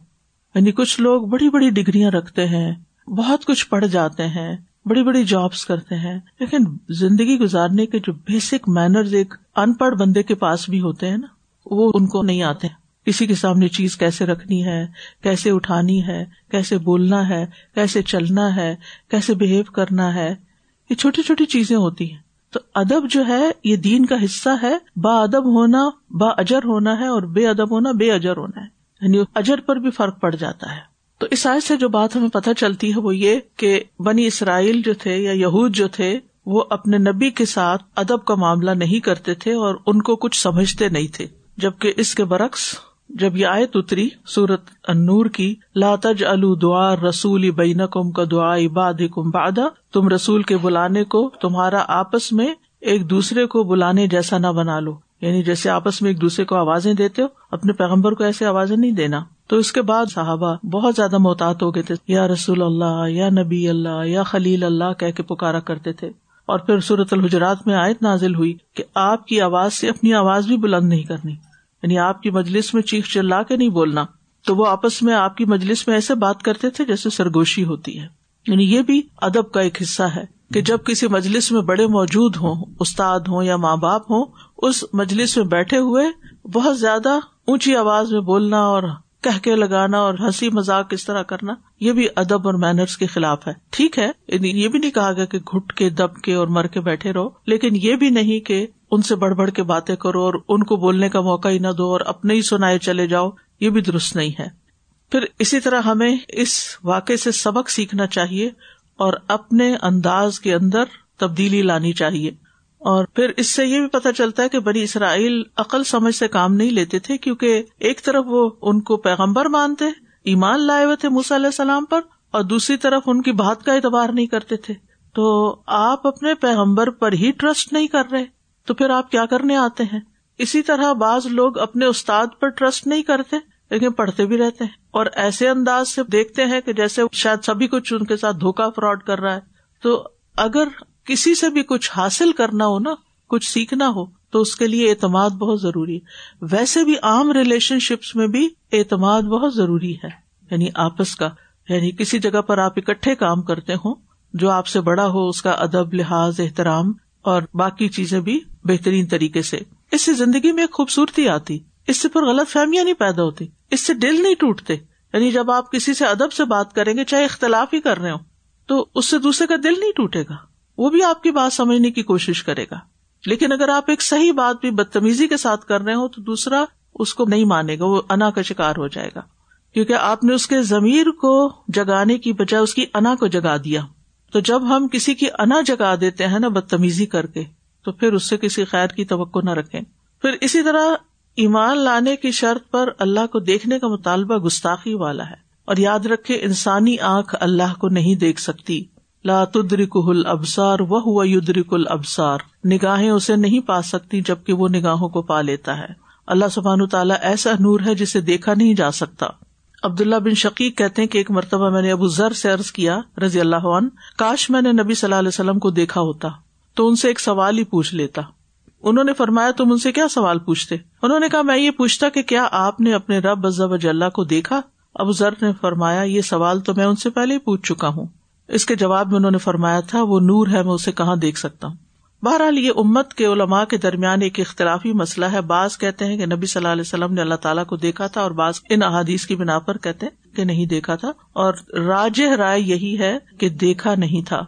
[0.56, 2.76] یعنی کچھ لوگ بڑی بڑی ڈگریاں رکھتے ہیں،
[3.08, 6.58] بہت کچھ پڑھ جاتے ہیں، بڑی بڑی جابس کرتے ہیں، لیکن
[6.90, 11.18] زندگی گزارنے کے جو بیسک مینرز ایک ان پڑھ بندے کے پاس بھی ہوتے ہیں
[11.18, 11.28] نا،
[11.66, 12.68] وہ ان کو نہیں آتے۔
[13.06, 14.88] کسی کے سامنے چیز کیسے رکھنی ہے،
[15.24, 17.46] کیسے اٹھانی ہے، کیسے بولنا ہے،
[17.76, 18.76] کیسے چلنا ہے،
[19.12, 20.36] کیسے بہیو کرنا ہے،
[20.90, 24.78] یہ چھوٹی چھوٹی چیزیں ہوتی ہیں۔ تو ادب جو ہے یہ دین کا حصہ ہے۔
[24.96, 28.68] با ادب ہونا با اجر ہونا ہے اور بے ادب ہونا بے اجر ہونا ہے۔
[29.02, 32.30] یعنی اجر پر بھی فرق پڑ جاتا ہے۔ تو اس آئے سے جو بات ہمیں
[32.30, 36.64] پتہ چلتی ہے وہ یہ کہ بنی اسرائیل جو تھے یا یہود جو تھے وہ
[36.70, 40.90] اپنے نبی کے ساتھ ادب کا معاملہ نہیں کرتے تھے اور ان کو کچھ سمجھتے
[40.90, 41.28] نہیں تھے۔
[41.58, 42.76] جبکہ اس کے برعکس
[43.16, 48.58] جب یہ آیت اتری، سورت انور کی لاتج الو دعا رسول بین کم کا دعا
[48.58, 49.62] عباد کم بادا
[49.94, 52.48] تم رسول کے بلانے کو تمہارا آپس میں
[52.82, 56.56] ایک دوسرے کو بلانے جیسا نہ بنا لو۔ یعنی جیسے آپس میں ایک دوسرے کو
[56.56, 60.66] آوازیں دیتے ہو، اپنے پیغمبر کو ایسے آوازیں نہیں دینا۔ تو اس کے بعد صحابہ
[60.66, 64.94] بہت زیادہ محتاط ہو گئے تھے۔ یا رسول اللہ، یا نبی اللہ، یا خلیل اللہ
[65.00, 66.10] کہہ کے پکارا کرتے تھے۔
[66.46, 70.48] اور پھر صورت الحجرات میں آیت نازل ہوئی کہ آپ کی آواز سے اپنی آواز
[70.48, 71.36] بھی بلند نہیں کرنی۔
[71.84, 74.06] یعنی آپ کی مجلس میں چیخ چلا کے نہیں بولنا،
[74.46, 78.00] تو وہ آپس میں آپ کی مجلس میں ایسے بات کرتے تھے جیسے سرگوشی ہوتی
[78.00, 78.08] ہے۔
[78.48, 80.24] یعنی یہ بھی ادب کا ایک حصہ ہے
[80.54, 84.26] کہ جب کسی مجلس میں بڑے موجود ہوں، استاد ہوں یا ماں باپ ہوں،
[84.58, 86.06] اس مجلس میں بیٹھے ہوئے
[86.48, 87.10] بہت زیادہ
[87.48, 88.84] اونچی آواز میں بولنا اور
[89.22, 93.06] کہہ کے لگانا اور ہنسی مزاق اس طرح کرنا، یہ بھی ادب اور مینرس کے
[93.06, 96.34] خلاف ہے۔ ٹھیک ہے یعنی یہ بھی نہیں کہا گیا کہ گٹ کے، دب کے
[96.34, 99.64] اور مر کے بیٹھے رہو، لیکن یہ بھی نہیں کہ ان سے بڑھ بڑھ کے
[99.64, 102.80] باتیں کرو اور ان کو بولنے کا موقع ہی نہ دو اور اپنے ہی سنائے
[102.80, 103.30] چلے جاؤ،
[103.60, 104.48] یہ بھی درست نہیں ہے۔
[105.12, 108.50] پھر اسی طرح ہمیں اس واقع سے سبق سیکھنا چاہیے
[108.98, 110.84] اور اپنے انداز کے اندر
[111.20, 112.32] تبدیلی لانی چاہیے۔
[112.78, 116.28] اور پھر اس سے یہ بھی پتا چلتا ہے کہ بنی اسرائیل عقل سمجھ سے
[116.28, 119.86] کام نہیں لیتے تھے کیونکہ ایک طرف وہ ان کو پیغمبر مانتے،
[120.24, 122.00] ایمان لائے ہوئے تھے موسی علیہ السلام پر،
[122.32, 124.74] اور دوسری طرف ان کی بات کا اعتبار نہیں کرتے تھے۔
[125.14, 129.56] تو آپ اپنے پیغمبر پر ہی ٹرسٹ نہیں کر رہے۔ تو پھر آپ کیا کرنے
[129.56, 130.00] آتے ہیں؟
[130.38, 133.36] اسی طرح بعض لوگ اپنے استاد پر ٹرسٹ نہیں کرتے،
[133.72, 137.68] لیکن پڑھتے بھی رہتے ہیں۔ اور ایسے انداز سے دیکھتے ہیں کہ جیسے شاید سبھی
[137.68, 139.40] کچھ ان کے ساتھ دھوکا فراڈ کر رہا ہے۔
[139.84, 140.68] تو اگر
[141.04, 142.90] کسی سے بھی کچھ حاصل کرنا ہو نا،
[143.28, 146.00] کچھ سیکھنا ہو، تو اس کے لیے اعتماد بہت ضروری ہے۔
[146.42, 150.10] ویسے بھی عام ریلیشن شپس میں بھی اعتماد بہت ضروری ہے۔
[150.52, 151.30] یعنی آپس کا
[151.70, 153.96] یعنی کسی جگہ پر آپ اکٹھے کام کرتے ہوں،
[154.34, 159.08] جو آپ سے بڑا ہو، اس کا ادب، لحاظ، احترام اور باقی چیزیں بھی بہترین
[159.08, 159.60] طریقے سے۔
[159.92, 163.48] اس سے زندگی میں ایک خوبصورتی آتی۔ اس سے پھر غلط فہمیاں نہیں پیدا ہوتی۔
[163.72, 164.74] اس سے دل نہیں ٹوٹتے۔
[165.14, 168.12] یعنی جب آپ کسی سے ادب سے بات کریں گے، چاہے اختلاف ہی کر رہے
[168.12, 168.18] ہو
[168.68, 170.36] تو اس سے دوسرے کا دل نہیں ٹوٹے گا۔
[170.78, 172.80] وہ بھی آپ کی بات سمجھنے کی کوشش کرے گا۔
[173.26, 176.66] لیکن اگر آپ ایک صحیح بات بھی بدتمیزی کے ساتھ کر رہے ہو تو دوسرا
[176.96, 179.22] اس کو نہیں مانے گا، وہ انا کا شکار ہو جائے گا۔
[179.74, 183.58] کیونکہ آپ نے اس کے ضمیر کو جگانے کی بجائے اس کی انا کو جگا
[183.58, 183.82] دیا۔
[184.32, 187.44] تو جب ہم کسی کی انا جگا دیتے ہیں نا بدتمیزی کر کے
[187.84, 189.80] تو پھر اس سے کسی خیر کی توقع نہ رکھے
[190.22, 190.96] پھر اسی طرح
[191.36, 196.06] ایمان لانے کی شرط پر اللہ کو دیکھنے کا مطالبہ گستاخی والا ہے۔ اور یاد
[196.06, 198.84] رکھے انسانی آنکھ اللہ کو نہیں دیکھ سکتی۔
[199.26, 205.22] لا تدرک الابصار وہ یدرک الابصار۔ نگاہیں اسے نہیں پا سکتی جبکہ وہ نگاہوں کو
[205.22, 205.94] پا لیتا ہے۔
[206.28, 209.28] اللہ سبحان تعالیٰ ایسا نور ہے جسے دیکھا نہیں جا سکتا۔
[209.84, 213.40] عبداللہ بن شقیق کہتے کہ ایک مرتبہ میں نے ابو ذر سے عرض کیا رضی
[213.40, 216.28] اللہ عنہ، کاش میں نے نبی صلی اللہ علیہ وسلم کو دیکھا ہوتا۔
[216.74, 218.22] تو ان سے ایک سوال ہی پوچھ لیتا۔
[218.84, 222.10] انہوں نے فرمایا، تم ان سے کیا سوال پوچھتے؟ انہوں نے کہا، میں یہ پوچھتا
[222.10, 224.62] کہ کیا آپ نے اپنے رب اللہ کو دیکھا؟
[224.96, 228.06] ابو ذر نے فرمایا، یہ سوال تو میں ان سے پہلے ہی پوچھ چکا ہوں۔
[228.48, 231.40] اس کے جواب میں انہوں نے فرمایا تھا، وہ نور ہے، میں اسے کہاں دیکھ
[231.40, 231.76] سکتا ہوں؟
[232.22, 236.26] بہرحال، یہ امت کے علماء کے درمیان ایک اختلافی مسئلہ ہے۔ بعض کہتے ہیں کہ
[236.26, 239.26] نبی صلی اللہ علیہ وسلم نے اللہ تعالیٰ کو دیکھا تھا اور بعض ان احادیث
[239.26, 243.50] کی بنا پر کہتے ہیں کہ نہیں دیکھا تھا۔ اور راج رائے یہی ہے کہ
[243.50, 244.42] دیکھا نہیں تھا۔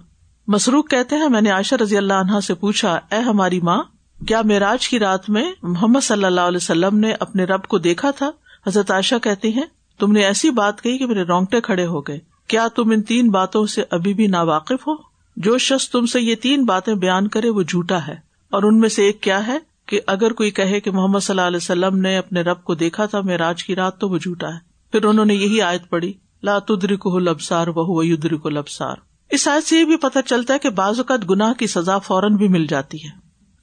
[0.48, 3.84] مسروخ کہتے ہیں، میں نے عائشہ رضی اللہ عنہا سے پوچھا، اے ہماری ماں،
[4.28, 8.12] کیا معراج کی رات میں محمد صلی اللہ علیہ وسلم نے اپنے رب کو دیکھا
[8.12, 8.32] تھا؟
[8.68, 9.64] حضرت عائشہ کہتی ہیں،
[10.00, 13.32] تم نے ایسی بات کہی کہ میرے رونگٹے کھڑے ہو گئے۔ کیا تم ان تین
[13.32, 14.94] باتوں سے ابھی بھی نا واقف ہو؟
[15.38, 18.16] جو شخص تم سے یہ تین باتیں بیان کرے، وہ جھوٹا ہے۔
[18.50, 21.48] اور ان میں سے ایک کیا ہے کہ اگر کوئی کہے کہ محمد صلی اللہ
[21.48, 24.60] علیہ وسلم نے اپنے رب کو دیکھا تھا میں کی رات، تو وہ جھوٹا ہے۔
[24.92, 28.96] پھر انہوں نے یہی آیت پڑھی، لا تدری کو لبسار وہ یدری کو لبسار
[29.34, 32.36] اس آیت سے یہ بھی پتہ چلتا ہے کہ بعض اوقات گناہ کی سزا فوراً
[32.36, 33.10] بھی مل جاتی ہے۔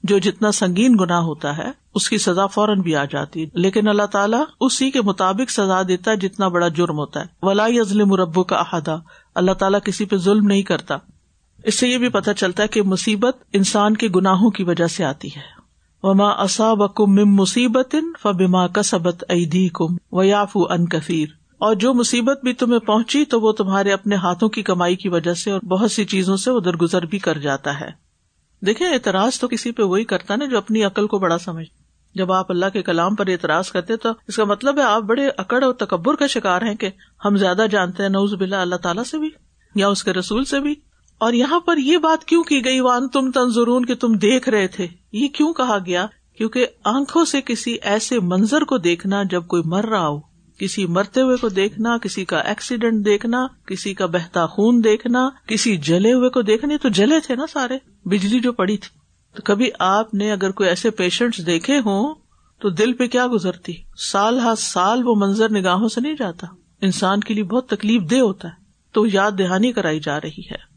[0.03, 3.87] جو جتنا سنگین گنا ہوتا ہے، اس کی سزا فوراً بھی آ جاتی ہے۔ لیکن
[3.87, 8.13] اللہ تعالیٰ اسی کے مطابق سزا دیتا ہے جتنا بڑا جرم ہوتا ہے۔ ولا ازلم
[8.13, 9.01] ربو کا احاطہ
[9.35, 10.97] اللہ تعالیٰ کسی پہ ظلم نہیں کرتا۔
[11.63, 15.03] اس سے یہ بھی پتا چلتا ہے کہ مصیبت انسان کے گناہوں کی وجہ سے
[15.03, 15.61] آتی ہے۔
[16.03, 22.39] وما اصا کم مصیبت فبما کسبت ایدی کم و یافو ان کفیر اور جو مصیبت
[22.43, 25.91] بھی تمہیں پہنچی تو وہ تمہارے اپنے ہاتھوں کی کمائی کی وجہ سے اور بہت
[25.91, 27.89] سی چیزوں سے ادھر گزر بھی کر جاتا ہے۔
[28.65, 31.67] دیکھیں، اعتراض تو کسی پہ وہی کرتا نا جو اپنی عقل کو بڑا سمجھ۔
[32.15, 35.29] جب آپ اللہ کے کلام پر اعتراض کرتے تو اس کا مطلب ہے آپ بڑے
[35.37, 36.89] اکڑ اور تکبر کا شکار ہیں کہ
[37.25, 39.29] ہم زیادہ جانتے ہیں نوز بلا اللہ تعالیٰ سے بھی
[39.75, 40.75] یا اس کے رسول سے بھی۔
[41.17, 44.67] اور یہاں پر یہ بات کیوں کی گئی؟ وان تم تنظرون کہ تم دیکھ رہے
[44.67, 46.05] تھے۔ یہ کیوں کہا گیا؟
[46.37, 50.30] کیونکہ آنکھوں سے کسی ایسے منظر کو دیکھنا جب کوئی مر رہا ہو۔
[50.61, 55.77] کسی مرتے ہوئے کو دیکھنا، کسی کا ایکسیڈینٹ دیکھنا، کسی کا بہتا خون دیکھنا، کسی
[55.77, 58.99] جلے ہوئے کو دیکھنے تو جلے تھے نا سارے، بجلی جو پڑی تھی۔
[59.35, 62.15] تو کبھی آپ نے اگر کوئی ایسے پیشنٹ دیکھے ہوں،
[62.59, 66.47] تو دل پہ کیا گزرتی؟ سال ہر سال وہ منظر نگاہوں سے نہیں جاتا۔
[66.81, 68.53] انسان کے لیے بہت تکلیف دہ ہوتا ہے۔
[68.93, 70.71] تو یاد دہانی کرائی جا رہی ہے۔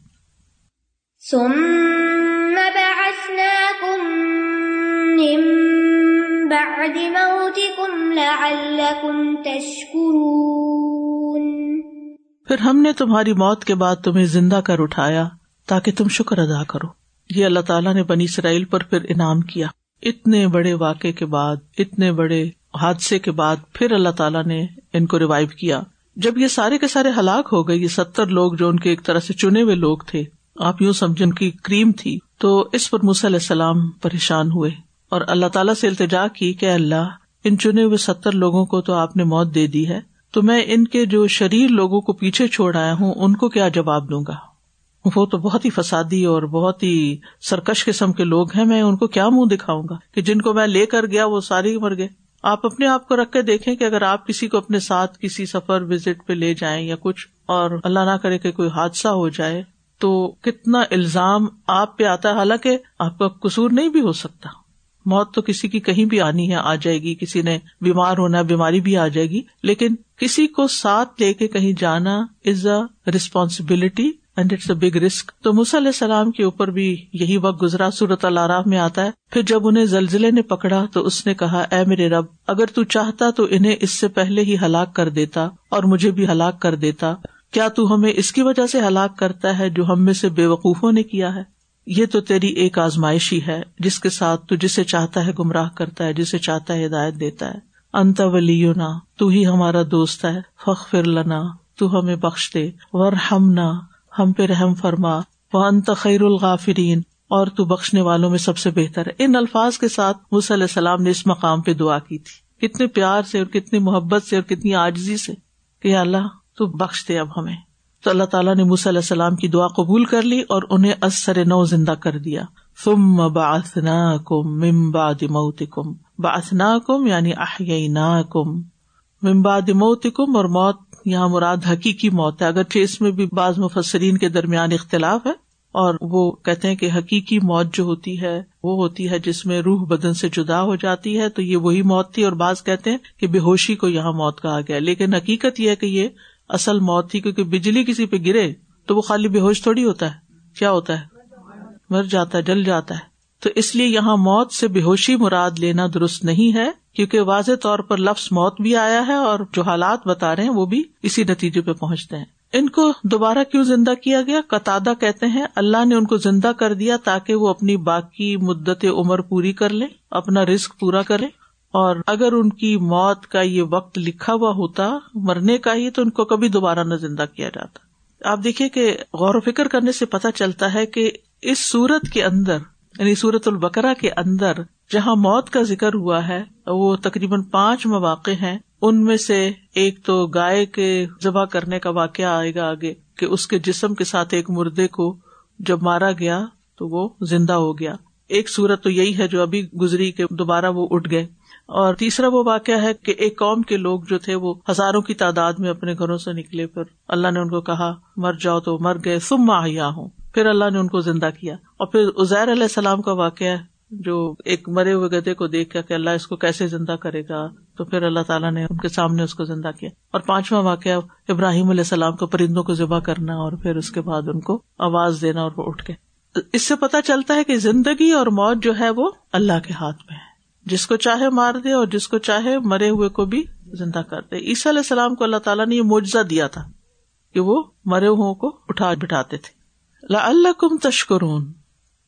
[12.47, 15.27] پھر ہم نے تمہاری موت کے بعد تمہیں زندہ کر اٹھایا
[15.65, 16.87] تاکہ تم شکر ادا کرو۔
[17.29, 19.67] یہ اللہ تعالیٰ نے بنی اسرائیل پر پھر انعام کیا۔
[20.03, 22.49] اتنے بڑے واقعے کے بعد، اتنے بڑے
[22.81, 25.81] حادثے کے بعد پھر اللہ تعالیٰ نے ان کو ریوائو کیا۔
[26.15, 29.03] جب یہ سارے کے سارے ہلاک ہو گئے، یہ ستر لوگ جو ان کے ایک
[29.03, 30.23] طرح سے چنے ہوئے لوگ تھے،
[30.59, 35.45] آپ یوں سمجھن کی کریم تھی، تو اس پر علیہ السلام پریشان ہوئے۔ اور اللہ
[35.45, 37.09] تعالیٰ سے التجا کی کہ اللہ،
[37.43, 39.99] ان چنے ہوئے ستر لوگوں کو تو آپ نے موت دے دی ہے،
[40.31, 43.67] تو میں ان کے جو شریر لوگوں کو پیچھے چھوڑ آیا ہوں، ان کو کیا
[43.67, 44.35] جواب دوں گا؟
[45.15, 48.95] وہ تو بہت ہی فسادی اور بہت ہی سرکش قسم کے لوگ ہیں، میں ان
[48.95, 51.77] کو کیا منہ دکھاؤں گا؟ کہ جن کو میں لے کر گیا، وہ سارے ہی
[51.77, 52.07] مر گئے۔
[52.43, 55.45] آپ اپنے آپ کو رکھ کے دیکھیں کہ اگر آپ کسی کو اپنے ساتھ کسی
[55.45, 59.29] سفر وزٹ پہ لے جائیں یا کچھ، اور اللہ نہ کرے کہ کوئی حادثہ ہو
[59.29, 59.63] جائے،
[59.99, 64.49] تو کتنا الزام آپ پہ آتا ہے۔ حالانکہ آپ کا قصور نہیں بھی ہو سکتا۔
[65.05, 68.41] موت تو کسی کی کہیں بھی آنی ہے، آ جائے گی، کسی نے بیمار ہونا،
[68.41, 73.11] بیماری بھی آ جائے گی، لیکن کسی کو ساتھ لے کے کہیں جانا is a
[73.11, 77.89] responsibility and it's a big risk تو علیہ السلام کے اوپر بھی یہی وقت گزرا
[77.89, 81.61] صورت اللہ میں آتا ہے۔ پھر جب انہیں زلزلے نے پکڑا تو اس نے کہا،
[81.71, 85.49] اے میرے رب، اگر تو چاہتا تو انہیں اس سے پہلے ہی ہلاک کر دیتا
[85.69, 87.13] اور مجھے بھی ہلاک کر دیتا۔
[87.51, 90.45] کیا تو ہمیں اس کی وجہ سے ہلاک کرتا ہے جو ہم میں سے بے
[90.45, 91.54] وقوفوں نے کیا ہے؟
[91.85, 96.05] یہ تو تیری ایک آزمائشی ہے، جس کے ساتھ تو جسے چاہتا ہے گمراہ کرتا
[96.05, 98.73] ہے، جسے چاہتا ہے ہدایت دیتا ہے۔ انت ولی
[99.17, 101.43] تو ہی ہمارا دوست ہے۔ فخ فر لنا،
[101.75, 103.79] تو ہمیں بخش دے۔ ور ہم نہ
[104.19, 105.19] ہم پہ رحم فرما۔
[105.53, 109.77] وہ انت خیر الغافرین، اور تو بخشنے والوں میں سب سے بہتر ہے۔ ان الفاظ
[109.77, 113.37] کے ساتھ مس علیہ السلام نے اس مقام پہ دعا کی تھی۔ کتنے پیار سے
[113.37, 115.33] اور کتنی محبت سے اور کتنی آجزی سے
[115.79, 117.55] کہ اللہ تو بخش دے اب ہمیں۔
[118.05, 121.45] تو اللہ تعالیٰ نے مس علیہ السلام کی دعا قبول کر لی اور انہیں اثر
[121.45, 122.43] نو زندہ کر دیا۔
[122.83, 128.49] فم باسنا کم ممباد موت کم باسنا کم یعنی نا کم
[129.21, 133.59] ممباد موت کم اور موت، یہاں مراد حقیقی موت ہے۔ اگرچہ اس میں بھی بعض
[133.59, 135.33] مفسرین کے درمیان اختلاف ہے
[135.71, 139.61] اور وہ کہتے ہیں کہ حقیقی موت جو ہوتی ہے، وہ ہوتی ہے جس میں
[139.61, 142.91] روح بدن سے جدا ہو جاتی ہے۔ تو یہ وہی موت تھی اور بعض کہتے
[142.91, 146.07] ہیں کہ بے ہوشی کو یہاں موت کہا گیا۔ لیکن حقیقت یہ ہے کہ یہ
[146.49, 148.53] اصل موت تھی کیونکہ بجلی کسی پہ گرے
[148.85, 150.19] تو وہ خالی بے ہوش تھوڑی ہوتا ہے۔
[150.59, 151.05] کیا ہوتا ہے؟
[151.89, 155.51] مر جاتا ہے، جل جاتا ہے۔ تو اس لیے یہاں موت سے بے ہوشی مراد
[155.57, 159.61] لینا درست نہیں ہے، کیونکہ واضح طور پر لفظ موت بھی آیا ہے اور جو
[159.61, 163.63] حالات بتا رہے ہیں وہ بھی اسی نتیجے پہ پہنچتے ہیں۔ ان کو دوبارہ کیوں
[163.63, 167.47] زندہ کیا گیا؟ قطع کہتے ہیں، اللہ نے ان کو زندہ کر دیا تاکہ وہ
[167.47, 171.27] اپنی باقی مدت عمر پوری کر لیں، اپنا رسک پورا کرے
[171.75, 176.01] اور اگر ان کی موت کا یہ وقت لکھا ہوا ہوتا، مرنے کا ہی تو
[176.01, 177.79] ان کو کبھی دوبارہ نہ زندہ کیا جاتا۔
[178.31, 181.11] آپ دیکھیے کہ غور و فکر کرنے سے پتا چلتا ہے کہ
[181.41, 182.57] اس سورت کے اندر
[182.99, 184.53] یعنی سورت البکرا کے اندر
[184.93, 190.05] جہاں موت کا ذکر ہوا ہے، وہ تقریباً پانچ مواقع ہیں۔ ان میں سے ایک
[190.05, 194.03] تو گائے کے ذبح کرنے کا واقعہ آئے گا آگے کہ اس کے جسم کے
[194.03, 195.17] ساتھ ایک مردے کو
[195.59, 196.45] جب مارا گیا
[196.77, 197.95] تو وہ زندہ ہو گیا۔
[198.27, 201.27] ایک سورت تو یہی ہے جو ابھی گزری کے دوبارہ وہ اٹھ گئے۔
[201.65, 205.13] اور تیسرا وہ واقعہ ہے کہ ایک قوم کے لوگ جو تھے وہ ہزاروں کی
[205.13, 208.77] تعداد میں اپنے گھروں سے نکلے، پھر اللہ نے ان کو کہا، مر جاؤ تو
[208.79, 212.51] مر گئے سم ماہیا ہوں پھر اللہ نے ان کو زندہ کیا۔ اور پھر ازیر
[212.51, 213.55] علیہ السلام کا واقعہ
[213.91, 217.21] جو ایک مرے ہوئے گدے کو دیکھ کر کہ اللہ اس کو کیسے زندہ کرے
[217.29, 217.47] گا،
[217.77, 220.99] تو پھر اللہ تعالیٰ نے ان کے سامنے اس کو زندہ کیا۔ اور پانچواں واقعہ
[221.29, 224.61] ابراہیم علیہ السلام کو پرندوں کو ذبح کرنا اور پھر اس کے بعد ان کو
[224.79, 225.93] آواز دینا اور وہ اٹھ کے
[226.53, 230.03] اس سے پتا چلتا ہے کہ زندگی اور موت جو ہے وہ اللہ کے ہاتھ
[230.09, 230.34] میں ہے۔
[230.65, 234.21] جس کو چاہے مار دے اور جس کو چاہے مرے ہوئے کو بھی زندہ کر
[234.21, 236.67] دے۔ عیسیٰ علیہ السلام کو اللہ تعالیٰ نے یہ معجزہ دیا تھا
[237.33, 239.65] کہ وہ مرے ہوئے کو اٹھا بٹھاتے تھے۔
[240.15, 241.51] اللہ کم تشکرون،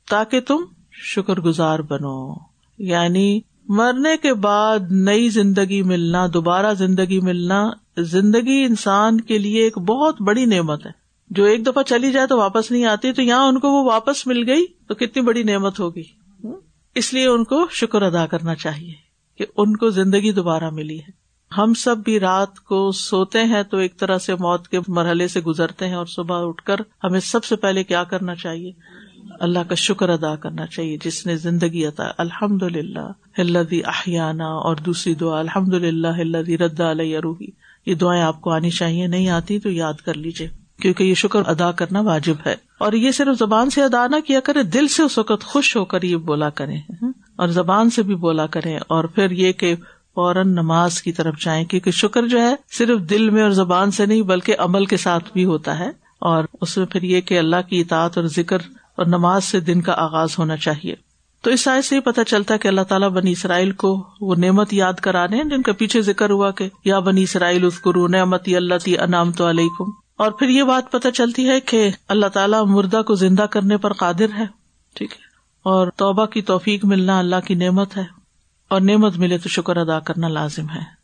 [0.10, 0.58] تاکہ تم
[0.92, 2.34] شکر گزار بنو۔
[2.78, 9.78] یعنی مرنے کے بعد نئی زندگی ملنا، دوبارہ زندگی ملنا، زندگی انسان کے لیے ایک
[9.78, 10.92] بہت بڑی نعمت ہے۔
[11.30, 14.28] جو ایک دفعہ چلی جائے تو واپس نہیں آتی، تو یہاں ان کو وہ واپس
[14.28, 16.04] مل گئی تو کتنی بڑی نعمت ہوگی۔
[16.98, 18.94] اس لیے ان کو شکر ادا کرنا چاہیے
[19.38, 23.78] کہ ان کو زندگی دوبارہ ملی ہے۔ ہم سب بھی رات کو سوتے ہیں تو
[23.78, 27.44] ایک طرح سے موت کے مرحلے سے گزرتے ہیں اور صبح اٹھ کر ہمیں سب
[27.44, 28.72] سے پہلے کیا کرنا چاہیے؟
[29.40, 34.76] اللہ کا شکر ادا کرنا چاہیے، جس نے زندگی عطا الحمد للہ ہلدی احیانہ اور
[34.76, 37.48] دوسری دعا الحمد للہ ہلدی ردا علیہ روحی۔
[37.86, 41.40] یہ دعائیں آپ کو آنی چاہیے، نہیں آتی تو یاد کر لیجیے کیونکہ یہ شکر
[41.46, 45.04] ادا کرنا واجب ہے۔ اور یہ صرف زبان سے ادا نہ کیا کرے، دل سے
[45.04, 46.76] اس وقت خوش ہو کر یہ بولا کرے
[47.36, 49.76] اور زبان سے بھی بولا کرے اور پھر یہ کہ
[50.16, 54.06] فوراً نماز کی طرف جائیں، کیونکہ شکر جو ہے صرف دل میں اور زبان سے
[54.06, 55.90] نہیں، بلکہ عمل کے ساتھ بھی ہوتا ہے۔
[56.22, 58.58] اور اس میں پھر یہ کہ اللہ کی اطاعت اور ذکر
[58.96, 60.96] اور نماز سے دن کا آغاز ہونا چاہیے۔
[61.42, 64.36] تو اس سائز سے ہی پتہ چلتا ہے کہ اللہ تعالیٰ بنی اسرائیل کو وہ
[64.36, 68.50] نعمت یاد کرانے جن کا پیچھے ذکر ہوا کہ یا بنی اسرائیل اس گرو نعمت
[68.56, 72.66] اللہ تی انعام تو علیکم۔ اور پھر یہ بات پتہ چلتی ہے کہ اللہ تعالیٰ
[72.66, 74.46] مردہ کو زندہ کرنے پر قادر ہے،
[74.96, 75.26] ٹھیک ہے؟
[75.66, 78.04] اور توبہ کی توفیق ملنا اللہ کی نعمت ہے،
[78.72, 80.98] اور نعمت ملے تو شکر ادا کرنا لازم ہے۔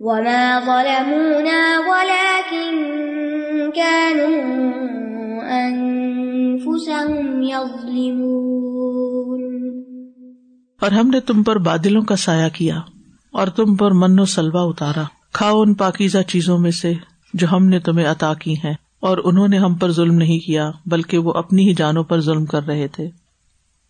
[0.00, 2.76] وما ظلمونا ولكن
[3.74, 4.42] كانوا
[5.68, 8.16] أنفسهم يظلمون
[10.80, 12.78] اور ہم نے تم پر بادلوں کا سایہ کیا
[13.32, 16.92] اور تم پر من و سلوا اتارا۔ کھاؤ ان پاکیزہ چیزوں میں سے
[17.34, 20.70] جو ہم نے تمہیں عطا کی ہیں۔ اور انہوں نے ہم پر ظلم نہیں کیا،
[20.86, 23.08] بلکہ وہ اپنی ہی جانوں پر ظلم کر رہے تھے۔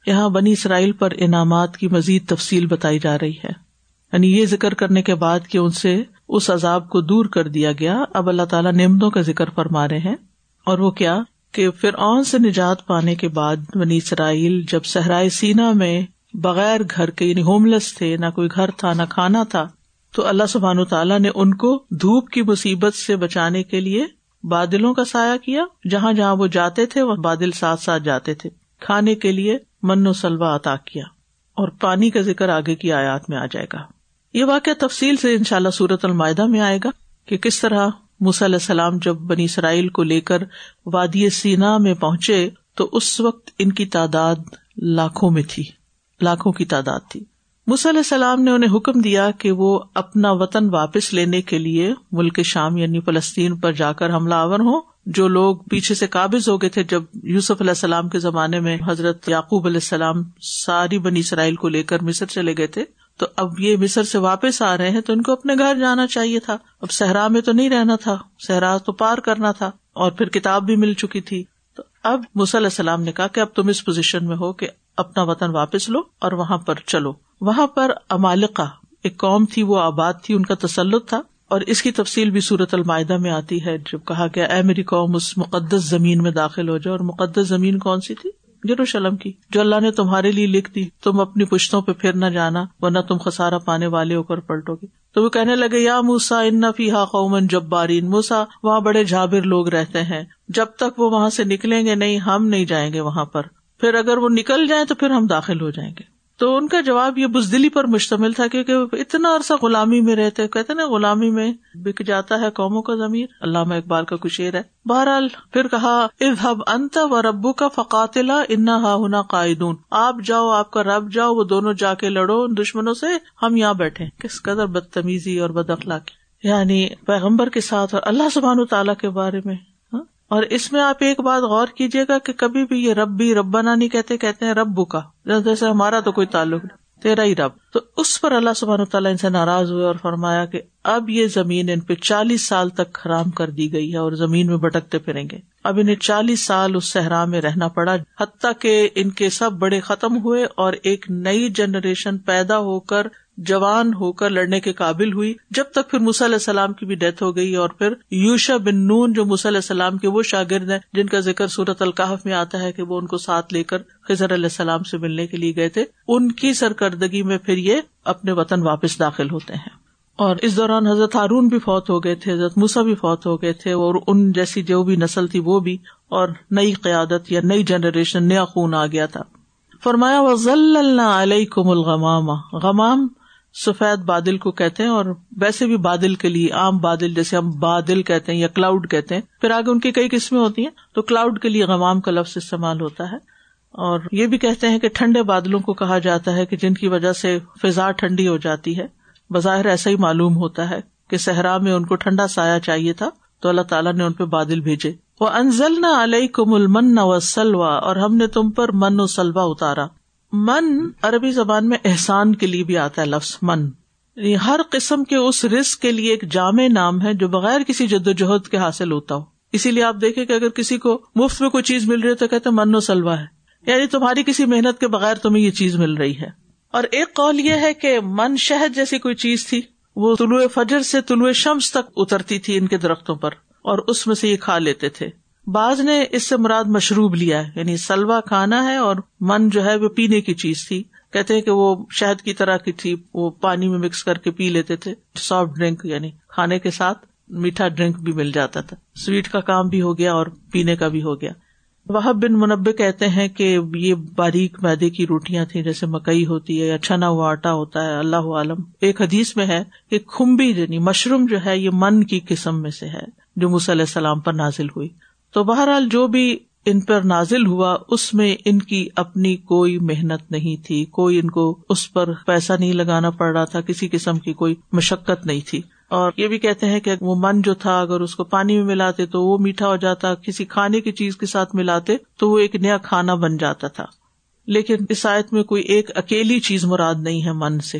[0.06, 3.65] یہاں بنی اسرائیل پر انعامات کی مزید تفصیل بتائی جا رہی ہے۔
[4.12, 7.72] یعنی یہ ذکر کرنے کے بعد کہ ان سے اس عذاب کو دور کر دیا
[7.72, 10.16] گیا۔ اب اللہ تعالیٰ نعمتوں کا ذکر فرما رہے ہیں۔
[10.64, 11.18] اور وہ کیا؟
[11.52, 16.02] کہ پھر اون سے نجات پانے کے بعد بنی اسرائیل جب صحرائے سینا میں
[16.34, 19.68] بغیر گھر کے یعنی ہوم لیس تھے، نہ کوئی گھر تھا، نہ کھانا تھا،
[20.14, 24.06] تو اللہ سبحان تعالیٰ نے ان کو دھوپ کی مصیبت سے بچانے کے لیے
[24.42, 28.50] بادلوں کا سایہ کیا۔ جہاں جہاں وہ جاتے تھے وہ بادل ساتھ ساتھ جاتے تھے۔
[28.80, 31.04] کھانے کے لیے من و سلوا عطا کیا۔
[31.54, 33.95] اور پانی کا ذکر آگے کی آیات میں آ جائے گا۔
[34.32, 36.90] یہ واقعہ تفصیل سے ان شاء اللہ سورت المائدہ میں آئے گا
[37.26, 37.88] کہ کس طرح
[38.20, 40.42] علیہ السلام جب بنی اسرائیل کو لے کر
[40.86, 44.36] وادی سینا میں پہنچے تو اس وقت ان کی تعداد
[44.76, 45.64] لاکھوں میں تھی،
[46.20, 47.20] لاکھوں کی تعداد تھی۔
[47.66, 52.42] علیہ السلام نے انہیں حکم دیا کہ وہ اپنا وطن واپس لینے کے لیے ملک
[52.42, 56.56] شام یعنی فلسطین پر جا کر حملہ آور ہوں۔ جو لوگ پیچھے سے قابض ہو
[56.56, 61.20] گئے تھے جب یوسف علیہ السلام کے زمانے میں حضرت یعقوب علیہ السلام ساری بنی
[61.20, 62.84] اسرائیل کو لے کر مصر چلے گئے تھے
[63.18, 66.06] تو اب یہ مصر سے واپس آ رہے ہیں تو ان کو اپنے گھر جانا
[66.06, 70.12] چاہیے تھا۔ اب صحرا میں تو نہیں رہنا تھا۔ صحرا تو پار کرنا تھا اور
[70.12, 71.44] پھر کتاب بھی مل چکی تھی۔
[71.76, 75.22] تو اب علیہ السلام نے کہا کہ اب تم اس پوزیشن میں ہو کہ اپنا
[75.22, 78.64] وطن واپس لو اور وہاں پر چلو۔ وہاں پر امالکا
[79.02, 82.40] ایک قوم تھی، وہ آباد تھی، ان کا تسلط تھا۔ اور اس کی تفصیل بھی
[82.40, 86.30] صورت المائدہ میں آتی ہے، جب کہا گیا، اے میری قوم، اس مقدس زمین میں
[86.30, 88.30] داخل ہو جائے اور مقدس زمین کون سی تھی؟
[88.70, 92.26] یروشلم کی، جو اللہ نے تمہارے لیے لکھ دی، تم اپنی پشتوں پہ پھر نہ
[92.26, 96.00] جانا، ورنہ تم خسارا پانے والے ہو کر پلٹو گے۔ تو وہ کہنے لگے، یا
[96.00, 100.66] موسا ان فی ہا قومن جب بارین موسا وہاں بڑے جھابر لوگ رہتے ہیں۔ جب
[100.76, 103.42] تک وہ وہاں سے نکلیں گے نہیں، ہم نہیں جائیں گے وہاں پر۔
[103.80, 106.80] پھر اگر وہ نکل جائیں تو پھر ہم داخل ہو جائیں گے۔ تو ان کا
[106.80, 111.30] جواب یہ بزدلی پر مشتمل تھا کیونکہ اتنا عرصہ غلامی میں رہتے کہتے نا، غلامی
[111.30, 115.68] میں بک جاتا ہے قوموں کا ضمیر۔ علامہ اقبال کا کچھ شعر ہے۔ بہرحال پھر
[115.68, 120.82] کہا اب انت و ربو کا فقاتلا انا ہا ہونا قائدون۔ آپ جاؤ، آپ کا
[120.82, 123.06] رب جاؤ، وہ دونوں جا کے لڑو، ان دشمنوں سے
[123.42, 128.28] ہم یہاں بیٹھے کس قدر بدتمیزی اور بد اخلاقی۔ یعنی پیغمبر کے ساتھ اور اللہ
[128.34, 129.75] سبحان تعالیٰ کے بارے میں۔
[130.28, 133.34] اور اس میں آپ ایک بات غور کیجیے گا کہ کبھی بھی یہ رب بھی
[133.34, 137.36] ربنا نہیں کہتے کہتے ہیں ربو کا جیسے ہمارا تو کوئی تعلق نہیں، تیرا ہی
[137.36, 141.10] رب۔ تو اس پر اللہ سبحانہ تعالیٰ ان سے ناراض ہوئے اور فرمایا کہ اب
[141.10, 144.56] یہ زمین ان پہ چالیس سال تک حرام کر دی گئی ہے اور زمین میں
[144.56, 149.10] بھٹکتے پھریں گے۔ اب انہیں چالیس سال اس صحرا میں رہنا پڑا، حتیٰ کہ ان
[149.10, 154.30] کے سب بڑے ختم ہوئے اور ایک نئی جنریشن پیدا ہو کر جوان ہو کر
[154.30, 157.68] لڑنے کے قابل ہوئی۔ جب تک پھر علیہ السلام کی بھی ڈیتھ ہو گئی اور
[157.68, 161.82] پھر یوشا بن نون جو علیہ السلام کے وہ شاگرد ہیں، جن کا ذکر صورت
[161.82, 164.98] القاف میں آتا ہے کہ وہ ان کو ساتھ لے کر خزر علیہ السلام سے
[164.98, 169.30] ملنے کے لیے گئے تھے، ان کی سرکردگی میں پھر یہ اپنے وطن واپس داخل
[169.30, 172.94] ہوتے ہیں۔ اور اس دوران حضرت ہارون بھی فوت ہو گئے تھے، حضرت موسا بھی
[172.94, 175.76] فوت ہو گئے تھے اور ان جیسی جو بھی نسل تھی وہ بھی،
[176.08, 179.22] اور نئی قیادت یا نئی جنریشن، نیا خون آ گیا تھا۔
[179.84, 183.08] فرمایا علیہ کم الغمام۔ غمام
[183.64, 185.04] سفید بادل کو کہتے ہیں اور
[185.36, 189.14] ویسے بھی بادل کے لیے عام بادل جیسے ہم بادل کہتے ہیں یا کلاؤڈ کہتے
[189.14, 192.10] ہیں، پھر آگے ان کی کئی قسمیں ہوتی ہیں۔ تو کلاؤڈ کے لیے غمام کا
[192.10, 193.16] لفظ استعمال ہوتا ہے۔
[193.72, 196.88] اور یہ بھی کہتے ہیں کہ ٹھنڈے بادلوں کو کہا جاتا ہے کہ جن کی
[196.88, 198.86] وجہ سے فضا ٹھنڈی ہو جاتی ہے۔
[199.30, 203.08] بظاہر ایسا ہی معلوم ہوتا ہے کہ صحرا میں ان کو ٹھنڈا سایہ چاہیے تھا۔
[203.40, 207.20] تو اللہ تعالیٰ نے ان پہ بادل بھیجے۔ وہ انزل نہ علیہ کم المن و
[207.20, 209.86] سلوا اور ہم نے تم پر من و سلوا اتارا۔
[210.32, 213.68] من عربی زبان میں احسان کے لیے بھی آتا ہے لفظ من.
[214.16, 217.86] یعنی ہر قسم کے اس رسک کے لیے ایک جامع نام ہے جو بغیر کسی
[217.86, 219.24] جد و جہد کے حاصل ہوتا ہو.
[219.52, 222.14] اسی لیے آپ دیکھیں کہ اگر کسی کو مفت میں کوئی چیز مل رہی ہے
[222.14, 223.26] تو کہتے من و سلوا ہے.
[223.66, 226.28] یعنی تمہاری کسی محنت کے بغیر تمہیں یہ چیز مل رہی ہے.
[226.70, 229.60] اور ایک قول یہ ہے کہ من شہد جیسی کوئی چیز تھی،
[229.96, 234.06] وہ طلوع فجر سے طلوع شمس تک اترتی تھی ان کے درختوں پر اور اس
[234.06, 235.10] میں سے یہ کھا لیتے تھے.
[235.46, 239.64] بعض نے اس سے مراد مشروب لیا ہے یعنی سلوا کھانا ہے اور من جو
[239.64, 240.82] ہے وہ پینے کی چیز تھی۔
[241.12, 244.30] کہتے ہیں کہ وہ شہد کی طرح کی تھی، وہ پانی میں مکس کر کے
[244.30, 248.76] پی لیتے تھے۔ سافٹ ڈرنک یعنی کھانے کے ساتھ میٹھا ڈرنک بھی مل جاتا تھا۔
[248.94, 251.30] سویٹ کا کام بھی ہو گیا اور پینے کا بھی ہو گیا۔
[251.88, 256.62] وہ بن منبع کہتے ہیں کہ یہ باریک میدے کی روٹیاں تھیں، جیسے مکئی ہوتی
[256.62, 260.46] ہے یا چھنا ہوا آٹا ہوتا ہے، اللہ عالم۔ ایک حدیث میں ہے کہ کھمبی
[260.46, 263.04] یعنی مشروم جو ہے، یہ من کی قسم میں سے ہے،
[263.36, 264.88] جو علیہ السلام پر نازل ہوئی۔
[265.36, 270.30] تو بہرحال جو بھی ان پر نازل ہوا، اس میں ان کی اپنی کوئی محنت
[270.30, 274.18] نہیں تھی۔ کوئی ان کو اس پر پیسہ نہیں لگانا پڑ رہا تھا، کسی قسم
[274.18, 277.80] کی کوئی مشقت نہیں تھی۔ اور یہ بھی کہتے ہیں کہ وہ من جو تھا،
[277.80, 281.16] اگر اس کو پانی میں ملاتے تو وہ میٹھا ہو جاتا، کسی کھانے کی چیز
[281.16, 283.84] کے ساتھ ملاتے تو وہ ایک نیا کھانا بن جاتا تھا۔
[284.46, 287.78] لیکن اس آیت میں کوئی ایک اکیلی چیز مراد نہیں ہے من سے۔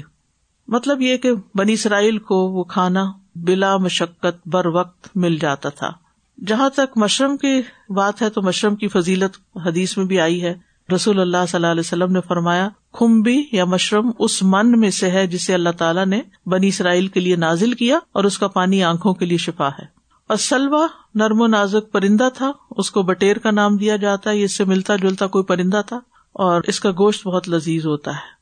[0.69, 6.06] مطلب یہ کہ بنی اسرائیل کو وہ کھانا بلا مشقت بر وقت مل جاتا تھا۔
[6.47, 10.55] جہاں تک مشرم کی بات ہے تو مشرم کی فضیلت حدیث میں بھی آئی ہے۔
[10.95, 15.11] رسول اللہ صلی اللہ علیہ وسلم نے فرمایا کمبی یا مشرم اس من میں سے
[15.11, 18.83] ہے جسے اللہ تعالیٰ نے بنی اسرائیل کے لیے نازل کیا اور اس کا پانی
[18.83, 19.85] آنکھوں کے لیے شفا ہے۔
[20.29, 24.45] اور سلوا نرم و نازک پرندہ تھا، اس کو بٹیر کا نام دیا جاتا ہے
[24.45, 25.97] اس سے ملتا جلتا کوئی پرندہ تھا
[26.33, 28.37] اور اس کا گوشت بہت لذیذ ہوتا ہے۔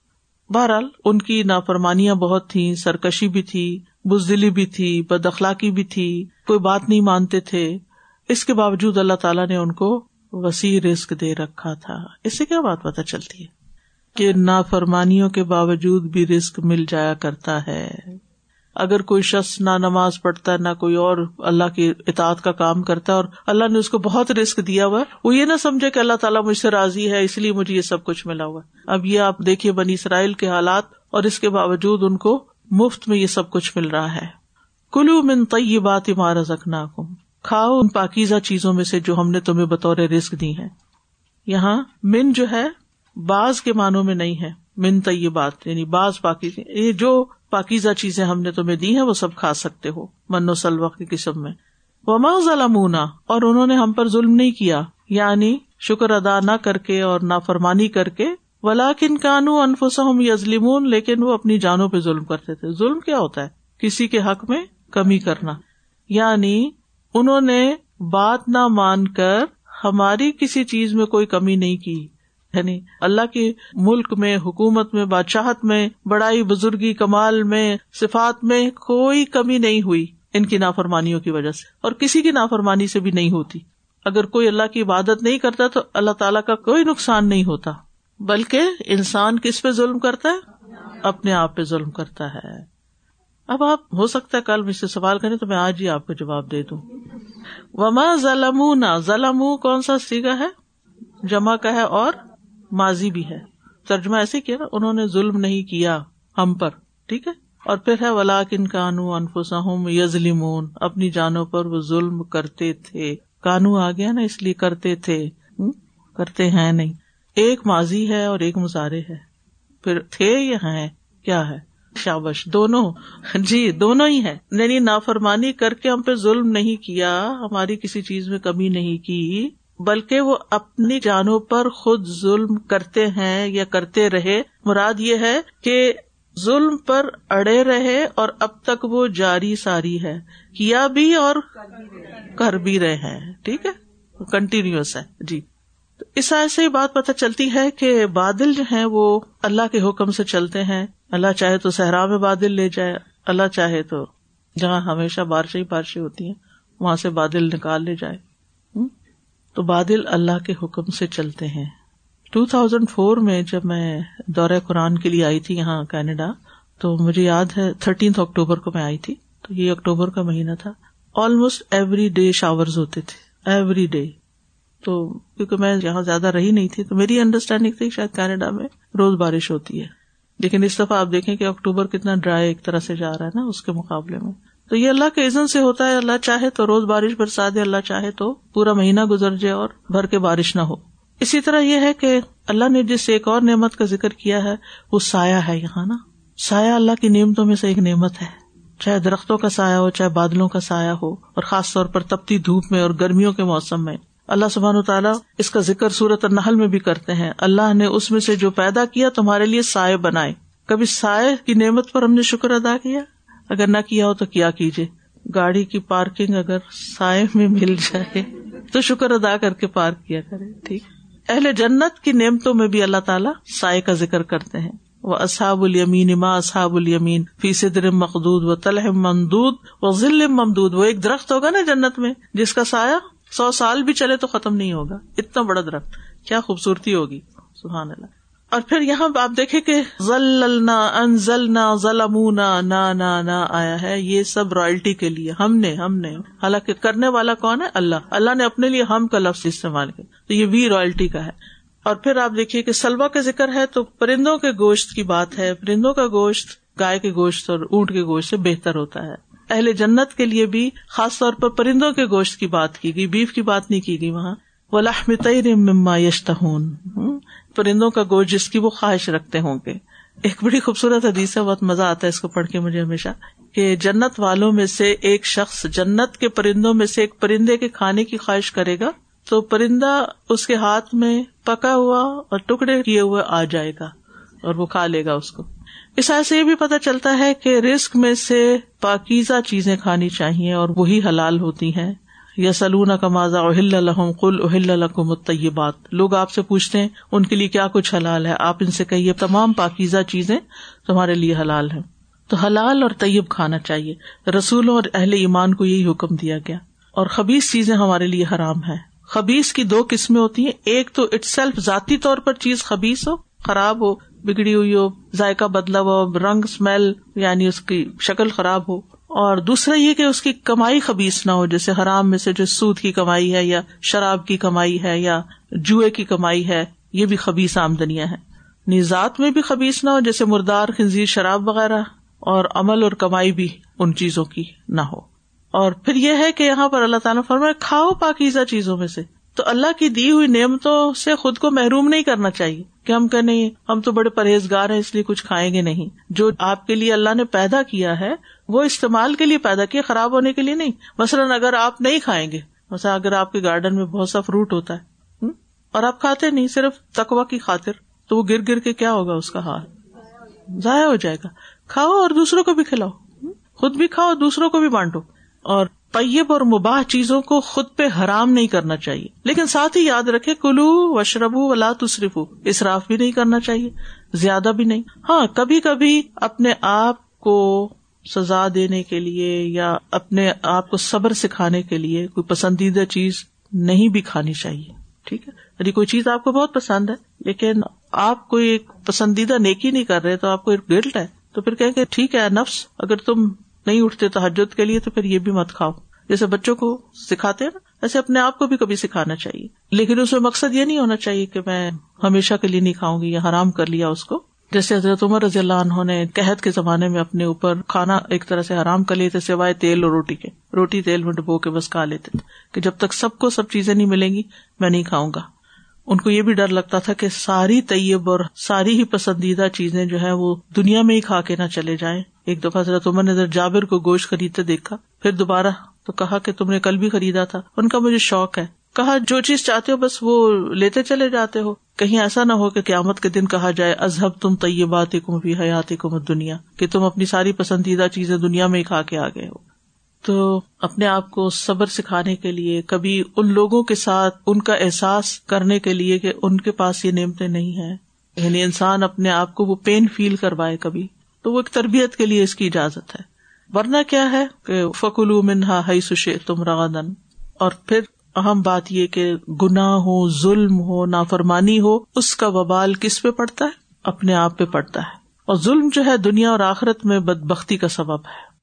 [0.52, 5.85] بہرحال، ان کی نافرمانیاں بہت تھیں، سرکشی بھی تھی۔ بزدلی بھی تھی، بد اخلاقی بھی
[5.85, 7.79] تھی، کوئی بات نہیں مانتے تھے۔
[8.29, 12.45] اس کے باوجود اللہ تعالیٰ نے ان کو وسیع رسک دے رکھا تھا۔ اس سے
[12.45, 13.47] کیا بات پتہ چلتی ہے
[14.17, 17.90] کہ نافرمانیوں کے باوجود بھی رسک مل جایا کرتا ہے۔
[18.75, 22.83] اگر کوئی شخص نہ نماز پڑھتا ہے نہ کوئی اور اللہ کی اطاعت کا کام
[22.83, 25.53] کرتا ہے اور اللہ نے اس کو بہت رسک دیا ہوا ہے وہ یہ نہ
[25.62, 28.45] سمجھے کہ اللہ تعالیٰ مجھ سے راضی ہے، اس لیے مجھے یہ سب کچھ ملا
[28.45, 32.17] ہوا۔ ہے اب یہ آپ دیکھیے بنی اسرائیل کے حالات اور اس کے باوجود ان
[32.17, 34.27] کو مفت میں یہ سب کچھ مل رہا ہے۔
[34.92, 36.87] کلو من طی بات مار رکھنا
[37.42, 40.68] کھاؤ ان پاکیزہ چیزوں میں سے جو ہم نے تمہیں بطور رسک دی ہے
[41.46, 42.68] یہاں من جو ہے،
[43.16, 48.24] بعض کے معنوں میں نہیں ہے۔ من طیبات یعنی بعض پاکیز یہ جو پاکیزہ چیزیں
[48.24, 51.42] ہم نے تمہیں دی ہیں، وہ سب کھا سکتے ہو۔ من و سلوا کی قسم
[51.42, 51.53] میں۔
[52.07, 56.79] وما ظلمونا، اور انہوں نے ہم پر ظلم نہیں کیا۔ یعنی شکر ادا نہ کر
[56.79, 58.29] کے اور نافرمانی کر کے
[58.64, 63.18] ولا کن کانو انفسم یزلمون لیکن وہ اپنی جانوں پہ ظلم کرتے تھے۔ ظلم کیا
[63.18, 63.48] ہوتا ہے؟
[63.79, 65.53] کسی کے حق میں کمی کرنا۔
[66.09, 66.70] یعنی
[67.14, 69.44] انہوں نے بات نہ مان کر
[69.85, 72.09] ہماری کسی چیز میں کوئی کمی نہیں کی۔
[72.55, 78.70] یعنی اللہ کے ملک میں، حکومت میں، بادشاہت میں، بڑائی، بزرگی، کمال میں، صفات میں
[78.70, 83.00] کوئی کمی نہیں ہوئی۔ ان کی نافرمانیوں کی وجہ سے۔ اور کسی کی نافرمانی سے
[83.00, 83.59] بھی نہیں ہوتی۔
[84.05, 87.70] اگر کوئی اللہ کی عبادت نہیں کرتا تو اللہ تعالیٰ کا کوئی نقصان نہیں ہوتا۔
[88.20, 90.53] بلکہ انسان کس پہ ظلم کرتا ہے؟
[91.03, 92.74] اپنے آپ پہ ظلم کرتا ہے۔
[93.48, 96.07] اب آپ ہو سکتا ہے کل مجھ سے سوال کریں تو میں آج ہی آپ
[96.07, 96.83] کو جواب دے دوں۔
[97.74, 98.62] وما ظلم
[98.98, 100.48] ظلم کون سا سیگا ہے؟
[101.22, 102.12] جمع کا ہے اور
[102.72, 103.38] ماضی بھی ہے۔
[103.88, 106.03] ترجمہ ایسے کیا نا، انہوں نے ظلم نہیں کیا
[106.38, 106.70] ہم پر،
[107.07, 107.33] ٹھیک ہے؟
[107.64, 113.16] اور پھر ہے ولا کن کانو انفسا یزلیمون اپنی جانوں پر وہ ظلم کرتے تھے۔
[113.40, 115.31] کانو آ گیا نا، اس لیے کرتے تھے۔
[116.16, 116.92] کرتے ہیں نہیں۔
[117.35, 119.35] ایک ماضی ہے اور ایک مظاہرے ہے۔
[119.85, 120.88] پھر تھے یا ہیں؟
[121.25, 122.92] کیا ہے؟ شابش، دونوں۔
[123.35, 128.03] جی دونوں ہی ہے یعنی نافرمانی کر کے ہم پہ ظلم نہیں کیا، ہماری کسی
[128.03, 133.64] چیز میں کمی نہیں کی، بلکہ وہ اپنی جانوں پر خود ظلم کرتے ہیں یا
[133.64, 135.92] کرتے رہے۔ مراد یہ ہے کہ
[136.38, 140.20] ظلم پر اڑے رہے اور اب تک وہ جاری ساری ہے۔
[140.57, 141.37] کیا بھی اور
[142.37, 143.70] کر بھی رہے ہیں۔ ٹھیک ہے؟
[144.25, 145.40] کنٹینیوس ہے۔ جی۔
[146.14, 150.11] اس ایسے ہی بات پتہ چلتی ہے کہ بادل جو ہیں وہ اللہ کے حکم
[150.11, 154.07] سے چلتے ہیں۔ اللہ چاہے تو صحرا میں بادل لے جائے، اللہ چاہے تو
[154.59, 156.35] جہاں ہمیشہ بارشیں ہی بارشیں ہوتی ہیں،
[156.81, 158.19] وہاں سے بادل نکال لے جائے۔
[159.55, 161.71] تو بادل اللہ کے حکم سے چلتے ہیں۔
[162.31, 166.27] ٹو تھاؤزینڈ فور میں جب میں دورہ قرآن کے لیے آئی تھی یہاں کینیڈا،
[166.79, 170.51] تو مجھے یاد ہے تھرٹینتھ اکٹوبر کو میں آئی تھی۔ تو یہ اکٹوبر کا مہینہ
[170.59, 170.73] تھا۔
[171.14, 174.11] آلموسٹ ایوری ڈے شاور ہوتے تھے۔ Every day.
[174.85, 178.64] تو کیونکہ میں یہاں زیادہ رہی نہیں تھی، تو میری انڈرسٹینڈنگ تھی شاید کینیڈا میں
[178.99, 179.87] روز بارش ہوتی ہے۔
[180.38, 183.31] لیکن اس دفعہ آپ دیکھیں کہ اکتوبر کتنا ڈرائی ایک طرح سے جا رہا ہے
[183.35, 184.33] نا اس کے مقابلے میں۔
[184.70, 187.61] تو یہ اللہ کے عزن سے ہوتا ہے، اللہ چاہے تو روز بارش برسا دے،
[187.61, 190.75] اللہ چاہے تو پورا مہینہ گزر جائے اور بھر کے بارش نہ ہو۔
[191.20, 194.55] اسی طرح یہ ہے کہ اللہ نے جس ایک اور نعمت کا ذکر کیا ہے،
[194.92, 195.97] وہ سایہ ہے یہاں نا۔
[196.37, 198.44] سایہ اللہ کی نعمتوں میں سے ایک نعمت ہے۔
[198.79, 202.38] چاہے درختوں کا سایہ ہو، چاہے بادلوں کا سایہ ہو، اور خاص طور پر تپتی
[202.38, 203.97] دھوپ میں اور گرمیوں کے موسم میں۔
[204.29, 208.11] اللہ سبحان تعالیٰ اس کا ذکر سورت النحل میں بھی کرتے ہیں۔ اللہ نے اس
[208.11, 210.33] میں سے جو پیدا کیا تمہارے لیے سائے بنائے۔
[210.67, 213.01] کبھی سائے کی نعمت پر ہم نے شکر ادا کیا؟
[213.51, 214.87] اگر نہ کیا ہو تو کیا کیجیے
[215.35, 216.59] گاڑی کی پارکنگ اگر
[216.99, 218.23] سائے میں مل جائے
[218.73, 220.83] تو شکر ادا کر کے پارک کیا کرے ٹھیک
[221.29, 225.63] اہل جنت کی نعمتوں میں بھی اللہ تعالیٰ سائے کا ذکر کرتے ہیں۔ وہ اصحاب
[225.63, 231.05] المین اما اصحاب المین فی صدر مقدود و طلح ممدود و ذل ممدود۔ وہ ایک
[231.05, 234.73] درخت ہوگا نا جنت میں، جس کا سایہ سو سال بھی چلے تو ختم نہیں
[234.73, 235.90] ہوگا۔ اتنا بڑا درخت،
[236.27, 237.20] کیا خوبصورتی ہوگی۔
[237.55, 238.07] سبحان اللہ۔
[238.51, 244.22] اور پھر یہاں آپ دیکھے کہ ضلع ان ظلمونا، نا نا نا آیا ہے۔ یہ
[244.22, 248.35] سب رائلٹی کے لیے۔ ہم نے ہم نے۔ حالانکہ کرنے والا کون ہے؟ اللہ۔ اللہ
[248.35, 251.30] نے اپنے لیے ہم کا لفظ استعمال کیا۔ تو یہ بھی رائلٹی کا ہے۔
[251.82, 255.39] اور پھر آپ دیکھیے کہ سلوا کا ذکر ہے تو پرندوں کے گوشت کی بات
[255.39, 256.49] ہے۔ پرندوں کا گوشت،
[256.80, 260.47] گائے کے گوشت اور اونٹ کے گوشت سے بہتر ہوتا ہے۔ اہل جنت کے لیے
[260.47, 263.80] بھی خاص طور پر پرندوں کے گوشت کی بات کی گئی، بیف کی بات نہیں
[263.80, 264.34] کی گئی وہاں۔
[264.72, 265.12] وہ لحم
[265.47, 266.74] مما یشتہون
[267.57, 269.74] پرندوں کا گوشت جس کی وہ خواہش رکھتے ہوں گے۔
[270.22, 273.09] ایک بڑی خوبصورت حدیث ہے، بہت مزہ آتا ہے اس کو پڑھ کے مجھے ہمیشہ،
[273.53, 277.68] کہ جنت والوں میں سے ایک شخص جنت کے پرندوں میں سے ایک پرندے کے
[277.68, 278.90] کھانے کی خواہش کرے گا،
[279.28, 283.84] تو پرندہ اس کے ہاتھ میں پکا ہوا اور ٹکڑے کیے ہوئے آ جائے گا
[284.42, 285.42] اور وہ کھا لے گا اس کو۔
[285.97, 290.53] اس سے یہ بھی پتا چلتا ہے کہ رسک میں سے پاکیزہ چیزیں کھانی چاہیے
[290.53, 291.95] اور وہی حلال ہوتی ہیں۔
[292.36, 295.14] یا سلون کمازا اہل الحم کل اہل الحم
[295.55, 298.70] بات لوگ آپ سے پوچھتے ہیں، ان کے لیے کیا کچھ حلال ہے؟ آپ ان
[298.70, 300.38] سے کہیے، تمام پاکیزہ چیزیں
[300.86, 301.78] تمہارے لیے حلال ہے
[302.28, 303.95] تو حلال اور طیب کھانا چاہیے۔
[304.30, 306.59] رسولوں اور اہل ایمان کو یہی حکم دیا گیا۔
[306.92, 311.07] اور خبیز چیزیں ہمارے لیے حرام ہے خبیز کی دو قسمیں ہوتی ہیں۔ ایک تو
[311.12, 315.81] اٹ سیلف ذاتی طور پر چیز خبیز ہو، خراب ہو بگڑی ہوئی ہو، ذائقہ بدلا
[315.81, 320.33] ہو، رنگ اسمیل یعنی اس کی شکل خراب ہو۔ اور دوسرا یہ کہ اس کی
[320.33, 324.27] کمائی خبیص نہ ہو، جیسے حرام میں سے جو سود کی کمائی ہے یا شراب
[324.27, 325.22] کی کمائی ہے یا
[325.53, 328.16] جوئے کی کمائی ہے، یہ بھی خبیص آمدنیاں ہیں۔
[328.66, 331.83] یعنی نژات میں بھی خبیص نہ ہو، جیسے مردار، خنزیر، شراب وغیرہ،
[332.20, 333.49] اور عمل اور کمائی بھی
[333.79, 334.99] ان چیزوں کی نہ ہو۔
[335.51, 339.03] اور پھر یہ ہے کہ یہاں پر اللہ تعالیٰ فرمائے کھاؤ پاکیزہ چیزوں میں سے۔
[339.35, 343.09] تو اللہ کی دی ہوئی نعمتوں سے خود کو محروم نہیں کرنا چاہیے کہ ہم
[343.09, 346.66] کہ نہیں، ہم تو بڑے پرہیزگار ہیں، اس لیے کچھ کھائیں گے نہیں۔ جو آپ
[346.66, 348.14] کے لیے اللہ نے پیدا کیا ہے،
[348.49, 351.99] وہ استعمال کے لیے پیدا کیا، خراب ہونے کے لیے نہیں۔ مثلاً اگر آپ نہیں
[351.99, 354.80] کھائیں گے، مثلا اگر آپ کے گارڈن میں بہت سا فروٹ ہوتا ہے
[355.72, 357.72] اور آپ کھاتے نہیں، صرف تکوا کی خاطر،
[358.09, 359.61] تو وہ گر گر کے کیا ہوگا اس کا حال؟
[360.61, 361.28] ضائع ہو جائے گا۔
[361.68, 362.91] کھاؤ اور دوسروں کو بھی کھلاؤ
[363.55, 365.01] خود بھی کھاؤ دوسروں کو بھی بانٹو۔
[365.43, 369.82] اور طیب اور مباح چیزوں کو خود پہ حرام نہیں کرنا چاہیے۔ لیکن ساتھ ہی
[369.82, 373.70] یاد رکھے، کلو وشربو ولا تصرف اصراف بھی نہیں کرنا چاہیے،
[374.12, 377.68] زیادہ بھی نہیں۔ ہاں کبھی کبھی اپنے آپ کو
[378.14, 383.24] سزا دینے کے لیے یا اپنے آپ کو صبر سکھانے کے لیے کوئی پسندیدہ چیز
[383.53, 384.72] نہیں بھی کھانی چاہیے۔
[385.05, 387.53] ٹھیک ہے؟ یعنی کوئی چیز آپ کو بہت پسند ہے، لیکن
[387.92, 391.55] آپ کوئی پسندیدہ نیکی نہیں کر رہے تو آپ کو ایک گلٹ ہے۔ تو پھر
[391.55, 393.14] کہ ٹھیک ہے نفس، اگر تم
[393.66, 395.70] نہیں اٹھتے تحجد کے لیے تو پھر یہ بھی مت کھاؤ۔
[396.09, 400.12] جیسے بچوں کو سکھاتے نا، ایسے اپنے آپ کو بھی کبھی سکھانا چاہیے۔ لیکن اس
[400.12, 401.70] میں مقصد یہ نہیں ہونا چاہیے کہ میں
[402.02, 405.22] ہمیشہ کے لیے نہیں کھاؤں گی یا حرام کر لیا اس کو۔ جیسے حضرت عمر
[405.22, 408.84] رضی اللہ عنہ نے قحط کے زمانے میں اپنے اوپر کھانا ایک طرح سے حرام
[408.84, 411.84] کر لیے تھے سوائے تیل اور روٹی کے۔ روٹی تیل میں ڈبو کے بس کھا
[411.84, 412.18] لیتے تھے
[412.52, 414.22] کہ جب تک سب کو سب چیزیں نہیں ملیں گی،
[414.61, 415.20] میں نہیں کھاؤں گا۔
[415.86, 419.86] ان کو یہ بھی ڈر لگتا تھا کہ ساری طیب اور ساری ہی پسندیدہ چیزیں
[419.86, 423.02] جو ہے وہ دنیا میں ہی کھا کے نہ چلے جائیں۔ ایک دفعہ حضرت عمر
[423.02, 425.48] نے جابر کو گوشت خریدتے دیکھا، پھر دوبارہ
[425.87, 428.99] تو کہا کہ تم نے کل بھی خریدا تھا۔ ان کا مجھے شوق ہے۔ کہا،
[428.99, 432.62] جو چیز چاہتے ہو، بس وہ لیتے چلے جاتے ہو۔ کہیں ایسا نہ ہو کہ
[432.62, 436.82] قیامت کے دن کہا جائے ازہب تم طیبات کم بھی حیات کم دنیا کہ تم
[436.82, 439.55] اپنی ساری پسندیدہ چیزیں دنیا میں ہی کھا کے آ گئے ہو۔
[440.03, 444.55] تو اپنے آپ کو صبر سکھانے کے لیے، کبھی ان لوگوں کے ساتھ ان کا
[444.55, 447.76] احساس کرنے کے لیے کہ ان کے پاس یہ نعمتیں نہیں ہے
[448.16, 450.87] یعنی انسان اپنے آپ کو وہ پین فیل کروائے کبھی۔
[451.22, 453.14] تو وہ ایک تربیت کے لیے اس کی اجازت ہے۔
[453.55, 456.92] ورنہ کیا ہے کہ فکل منہا ہئی سشے تم رغدن
[457.38, 457.80] اور پھر
[458.16, 463.11] اہم بات یہ کہ گناہ ہو، ظلم ہو، نافرمانی ہو، اس کا وبال کس پہ
[463.11, 463.51] پڑتا ہے؟
[463.84, 467.57] اپنے آپ پہ پڑتا ہے۔ اور ظلم جو ہے دنیا اور آخرت میں بد بختی
[467.57, 468.34] کا سبب ہے۔